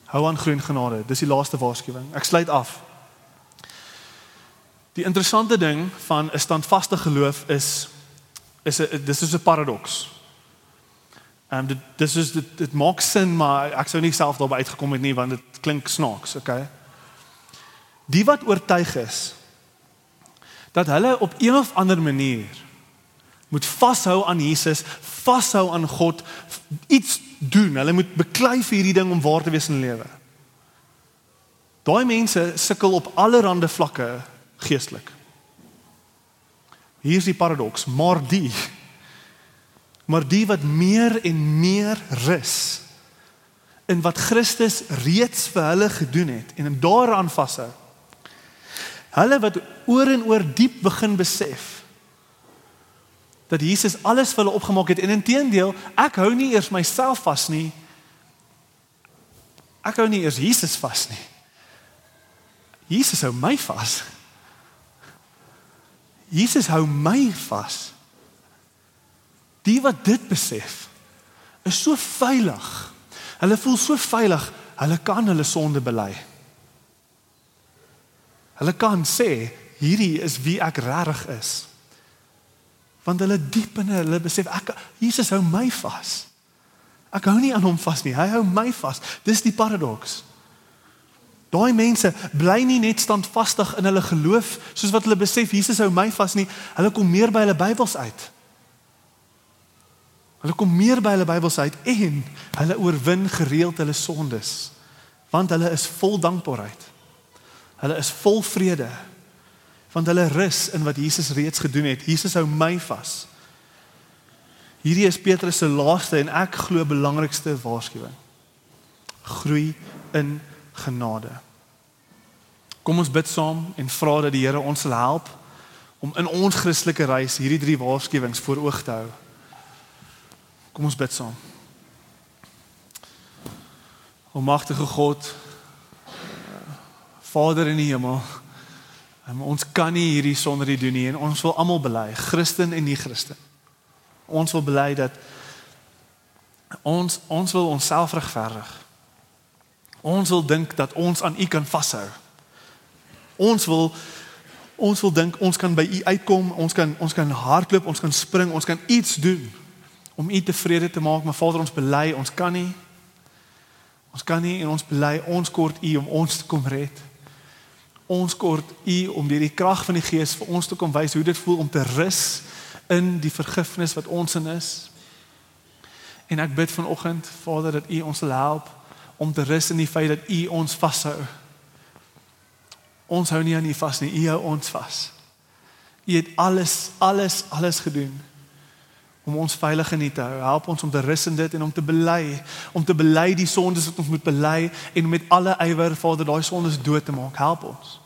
Hou 0.06 0.28
aan 0.28 0.38
groen 0.38 0.62
genade. 0.62 1.04
Dis 1.06 1.20
die 1.20 1.28
laaste 1.28 1.58
waarskuwing. 1.58 2.16
Ek 2.16 2.24
sluit 2.24 2.50
af. 2.50 2.80
Die 4.94 5.06
interessante 5.06 5.58
ding 5.58 5.90
van 6.06 6.30
'n 6.34 6.40
standvaste 6.40 6.98
geloof 6.98 7.44
is 7.48 7.88
is 8.64 8.80
'n 8.80 9.02
dis 9.06 9.22
is 9.22 9.34
'n 9.34 9.40
paradoks. 9.40 10.17
Ehm 11.48 11.60
um, 11.60 11.68
dit 11.68 11.78
dis 11.96 12.16
is 12.16 12.32
dit 12.32 12.58
dit 12.58 12.74
maak 12.74 13.00
sin 13.00 13.36
maar 13.36 13.72
ek 13.80 13.88
sou 13.88 14.02
nie 14.04 14.12
self 14.12 14.38
daarby 14.38 14.60
uitgekom 14.60 14.92
het 14.92 15.02
nie 15.02 15.16
want 15.16 15.30
dit 15.38 15.60
klink 15.64 15.88
snaaks, 15.88 16.36
okay? 16.36 16.68
Die 18.06 18.26
wat 18.28 18.44
oortuig 18.48 18.96
is 18.96 19.34
dat 20.72 20.88
hulle 20.88 21.20
op 21.20 21.34
een 21.40 21.56
of 21.56 21.72
ander 21.74 22.02
manier 22.02 22.66
moet 23.48 23.66
vashou 23.66 24.26
aan 24.28 24.40
Jesus, 24.44 24.84
vashou 25.00 25.72
aan 25.74 25.88
God, 25.88 26.24
iets 26.88 27.20
doen. 27.38 27.76
Hulle 27.76 27.94
moet 27.96 28.16
beklei 28.20 28.60
vir 28.60 28.76
hierdie 28.76 28.96
ding 29.00 29.12
om 29.12 29.22
waar 29.24 29.44
te 29.44 29.54
wees 29.54 29.70
in 29.72 29.80
lewe. 29.80 30.06
Daai 31.88 32.04
mense 32.06 32.52
sukkel 32.60 32.98
op 33.00 33.12
allerlei 33.16 33.70
vlakke 33.72 34.10
geestelik. 34.68 35.12
Hier 37.02 37.22
is 37.22 37.30
die 37.30 37.38
paradoks, 37.38 37.86
maar 37.86 38.20
die 38.28 38.52
maar 40.08 40.24
die 40.28 40.46
wat 40.48 40.64
meer 40.64 41.20
en 41.28 41.40
meer 41.60 42.00
rus 42.24 42.56
in 43.92 44.02
wat 44.04 44.20
Christus 44.20 44.82
reeds 45.04 45.48
vir 45.52 45.64
hulle 45.72 45.90
gedoen 45.92 46.32
het 46.32 46.54
en 46.60 46.80
daaraan 46.80 47.30
vashou. 47.32 47.70
Hulle 49.16 49.40
wat 49.44 49.60
oor 49.88 50.12
en 50.12 50.24
oor 50.28 50.44
diep 50.56 50.82
begin 50.84 51.16
besef 51.20 51.74
dat 53.48 53.64
Jesus 53.64 53.96
alles 54.04 54.34
vir 54.36 54.44
hulle 54.44 54.56
opgemaak 54.60 54.92
het 54.92 55.00
en 55.04 55.16
intedeel 55.16 55.72
ek 55.96 56.20
hou 56.20 56.32
nie 56.36 56.52
eers 56.56 56.72
myself 56.72 57.24
vas 57.28 57.48
nie. 57.52 57.72
Ek 59.88 60.00
hou 60.00 60.08
nie 60.12 60.24
eers 60.24 60.40
Jesus 60.40 60.76
vas 60.80 61.08
nie. 61.12 61.24
Jesus 62.92 63.24
hou 63.24 63.34
my 63.36 63.56
vas. 63.60 64.02
Jesus 66.32 66.68
hou 66.72 66.84
my 66.88 67.30
vas. 67.48 67.97
Die 69.68 69.80
wat 69.84 70.06
dit 70.08 70.28
besef, 70.30 70.88
is 71.68 71.82
so 71.84 71.96
veilig. 72.00 72.68
Hulle 73.42 73.58
voel 73.60 73.78
so 73.78 73.98
veilig, 74.00 74.52
hulle 74.80 74.98
kan 75.04 75.28
hulle 75.28 75.44
sonde 75.44 75.82
bely. 75.84 76.12
Hulle 78.58 78.74
kan 78.74 79.04
sê 79.06 79.50
hierdie 79.82 80.22
is 80.26 80.40
wie 80.42 80.58
ek 80.64 80.80
regtig 80.82 81.26
is. 81.36 81.52
Want 83.06 83.22
hulle 83.24 83.38
diep 83.38 83.78
in 83.84 83.92
hulle 83.94 84.22
besef 84.24 84.50
ek 84.50 84.74
Jesus 85.02 85.30
hou 85.36 85.44
my 85.46 85.68
vas. 85.82 86.16
Ek 87.14 87.28
hou 87.30 87.38
nie 87.40 87.54
aan 87.56 87.64
hom 87.64 87.78
vas 87.80 88.02
nie, 88.06 88.16
hy 88.18 88.26
hou 88.34 88.42
my 88.48 88.72
vas. 88.82 89.02
Dis 89.28 89.44
die 89.46 89.56
paradoks. 89.56 90.22
Daai 91.54 91.72
mense 91.72 92.10
bly 92.36 92.64
nie 92.68 92.82
net 92.84 93.00
standvastig 93.00 93.78
in 93.80 93.88
hulle 93.88 94.04
geloof 94.04 94.58
soos 94.74 94.92
wat 94.92 95.06
hulle 95.08 95.20
besef 95.20 95.54
Jesus 95.56 95.80
hou 95.84 95.92
my 95.94 96.10
vas 96.12 96.36
nie, 96.36 96.48
hulle 96.76 96.92
kom 96.92 97.08
meer 97.08 97.32
by 97.32 97.46
hulle 97.46 97.56
Bybels 97.58 97.96
uit. 97.96 98.28
Hulle 100.48 100.56
kom 100.56 100.70
meer 100.72 101.02
by 101.04 101.12
hulle 101.12 101.28
Bybels 101.28 101.58
uit 101.60 101.76
en 101.92 102.22
hulle 102.62 102.76
oorwin 102.80 103.26
gereeld 103.28 103.82
hulle 103.84 103.96
sondes 103.96 104.72
want 105.28 105.52
hulle 105.52 105.68
is 105.76 105.84
vol 106.00 106.14
dankbaarheid. 106.24 106.84
Hulle 107.82 107.98
is 108.00 108.12
vol 108.22 108.40
vrede 108.48 108.88
want 109.92 110.08
hulle 110.08 110.24
rus 110.32 110.70
in 110.78 110.88
wat 110.88 110.96
Jesus 110.96 111.34
reeds 111.36 111.60
gedoen 111.60 111.90
het. 111.92 112.06
Jesus 112.08 112.38
hou 112.40 112.46
my 112.48 112.78
vas. 112.80 113.26
Hierdie 114.86 115.08
is 115.10 115.20
Petrus 115.20 115.60
se 115.60 115.68
laaste 115.68 116.22
en 116.22 116.32
ek 116.32 116.56
glo 116.70 116.88
belangrikste 116.88 117.58
waarskuwing. 117.60 118.16
Groei 119.28 119.74
in 120.16 120.38
genade. 120.86 121.34
Kom 122.88 123.04
ons 123.04 123.12
bid 123.12 123.28
saam 123.28 123.66
en 123.76 123.96
vra 124.00 124.20
dat 124.30 124.38
die 124.38 124.48
Here 124.48 124.64
ons 124.64 124.88
sal 124.88 124.96
help 124.96 125.28
om 126.00 126.16
in 126.16 126.32
ons 126.40 126.64
Christelike 126.64 127.12
reis 127.12 127.42
hierdie 127.42 127.60
drie 127.60 127.80
waarskuwings 127.84 128.40
voor 128.48 128.64
oog 128.70 128.84
te 128.88 129.02
hou. 129.02 129.08
Kom 130.78 130.86
ons 130.86 130.96
bid 130.96 131.14
saam. 131.14 131.34
O 134.32 134.42
magtige 134.42 134.86
God, 134.86 135.36
Vader 137.22 137.68
in 137.68 137.80
die 137.82 137.88
hemel, 137.90 138.22
ons 139.42 139.66
kan 139.74 139.90
nie 139.94 140.06
hierdie 140.12 140.36
sonder 140.38 140.70
U 140.70 140.76
doen 140.78 140.94
nie 140.94 141.08
en 141.10 141.18
ons 141.18 141.42
wil 141.42 141.58
almal 141.58 141.82
bely, 141.82 142.06
Christen 142.14 142.78
en 142.78 142.86
nie 142.86 142.96
Christen. 142.96 143.34
Ons 144.30 144.54
wil 144.54 144.68
bely 144.70 144.94
dat 145.02 145.18
ons 146.86 147.24
ons 147.26 147.58
wil 147.58 147.74
onsself 147.74 148.14
regverdig. 148.14 148.70
Ons 150.06 150.30
wil 150.30 150.46
dink 150.46 150.78
dat 150.78 150.94
ons 150.94 151.26
aan 151.26 151.42
U 151.42 151.46
kan 151.50 151.66
vashou. 151.66 152.06
Ons 153.42 153.66
wil 153.66 153.96
ons 154.78 155.02
wil 155.02 155.22
dink 155.26 155.42
ons 155.42 155.58
kan 155.58 155.74
by 155.74 155.90
U 155.90 156.04
uitkom, 156.06 156.54
ons 156.54 156.74
kan 156.74 156.94
ons 157.02 157.18
kan 157.18 157.40
hardloop, 157.48 157.90
ons 157.90 158.00
kan 158.00 158.14
spring, 158.14 158.54
ons 158.54 158.76
kan 158.76 158.78
iets 158.86 159.18
doen 159.18 159.66
om 160.18 160.30
U 160.30 160.42
tevrede 160.42 160.90
te 160.90 161.00
maak, 161.00 161.24
maar 161.24 161.34
Vader, 161.34 161.60
ons 161.60 161.74
bely, 161.74 162.12
ons 162.18 162.34
kan 162.34 162.52
nie. 162.52 162.72
Ons 164.12 164.24
kan 164.26 164.42
nie 164.42 164.56
en 164.64 164.72
ons 164.74 164.86
bely, 164.90 165.20
ons 165.30 165.52
kort 165.54 165.78
U 165.78 165.92
om 166.00 166.08
ons 166.24 166.38
te 166.38 166.46
kom 166.50 166.64
red. 166.66 167.02
Ons 168.10 168.34
kort 168.34 168.72
U 168.82 168.96
om 169.14 169.28
deur 169.30 169.44
die 169.46 169.54
krag 169.54 169.84
van 169.86 170.00
die 170.00 170.02
Gees 170.02 170.34
vir 170.40 170.50
ons 170.50 170.66
te 170.66 170.78
kom 170.80 170.96
wys 170.96 171.14
hoe 171.14 171.22
dit 171.28 171.38
voel 171.38 171.62
om 171.62 171.70
te 171.70 171.84
rus 171.92 172.22
in 172.90 173.20
die 173.22 173.30
vergifnis 173.30 173.94
wat 173.94 174.10
ons 174.10 174.34
in 174.40 174.50
is. 174.56 174.70
En 176.34 176.42
ek 176.42 176.56
bid 176.58 176.74
vanoggend, 176.74 177.30
Vader, 177.44 177.78
dat 177.78 177.92
U 177.94 178.00
ons 178.10 178.24
sal 178.24 178.34
help 178.34 178.72
om 179.22 179.30
te 179.34 179.46
rus 179.46 179.70
in 179.70 179.84
die 179.84 179.90
feit 179.92 180.10
dat 180.16 180.26
U 180.34 180.40
ons 180.64 180.74
vashou. 180.82 181.20
Ons 183.06 183.36
hou 183.36 183.44
nie 183.46 183.54
aan 183.54 183.70
U 183.70 183.76
vas 183.84 184.02
nie, 184.02 184.10
U 184.18 184.26
hou 184.32 184.40
ons 184.56 184.74
vas. 184.74 185.04
U 186.10 186.18
het 186.18 186.34
alles, 186.42 186.90
alles, 186.98 187.44
alles 187.54 187.84
gedoen 187.86 188.18
om 189.28 189.36
ons 189.44 189.58
veilig 189.60 189.92
in 189.92 190.02
U 190.02 190.10
te 190.16 190.24
hou. 190.24 190.40
Help 190.40 190.68
ons 190.72 190.84
om 190.88 190.92
te 190.92 191.02
rus 191.04 191.28
in 191.28 191.36
dit 191.36 191.56
en 191.58 191.66
om 191.66 191.72
te 191.72 191.84
bely, 191.84 192.38
om 192.72 192.84
te 192.88 192.96
bely 192.96 193.34
die 193.36 193.50
sondes 193.50 193.90
wat 193.90 194.00
ons 194.00 194.12
moet 194.14 194.24
bely 194.24 194.70
en 194.96 195.10
met 195.12 195.26
alle 195.36 195.56
ywer 195.68 195.98
Vader 196.00 196.30
daai 196.30 196.44
sondes 196.48 196.80
dood 196.80 197.04
te 197.04 197.16
maak. 197.16 197.36
Help 197.36 197.66
ons. 197.68 197.98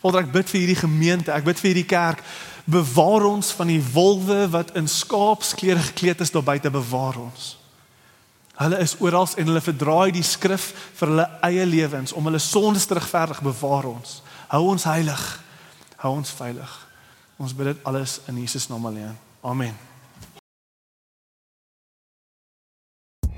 Vader, 0.00 0.24
ek 0.24 0.32
bid 0.32 0.48
vir 0.48 0.60
hierdie 0.62 0.80
gemeente, 0.80 1.32
ek 1.32 1.44
bid 1.44 1.60
vir 1.60 1.70
hierdie 1.74 1.90
kerk. 1.92 2.24
Bewaar 2.64 3.28
ons 3.28 3.52
van 3.52 3.68
die 3.68 3.82
wolwe 3.92 4.46
wat 4.56 4.72
in 4.80 4.88
skaapsklere 4.88 5.84
gekleed 5.90 6.24
is 6.24 6.32
daar 6.32 6.48
buite, 6.48 6.72
bewaar 6.72 7.20
ons. 7.26 7.54
Hulle 8.56 8.80
is 8.80 8.96
oral 9.04 9.28
en 9.36 9.50
hulle 9.50 9.64
verdraai 9.64 10.14
die 10.14 10.24
skrif 10.24 10.70
vir 10.96 11.10
hulle 11.10 11.30
eie 11.44 11.64
lewens 11.68 12.16
om 12.16 12.24
hulle 12.30 12.40
sondes 12.40 12.88
te 12.88 12.96
regverdig, 12.96 13.44
bewaar 13.44 13.92
ons. 13.92 14.22
Hou 14.48 14.66
ons 14.72 14.88
heilig. 14.88 15.24
Hou 16.00 16.16
ons 16.16 16.36
veilig. 16.38 16.78
Ons 17.36 17.56
bid 17.56 17.74
dit 17.74 17.88
alles 17.90 18.22
in 18.30 18.38
Jesus 18.40 18.70
naam 18.72 18.86
alleen. 18.88 19.18
Amen. 19.42 19.74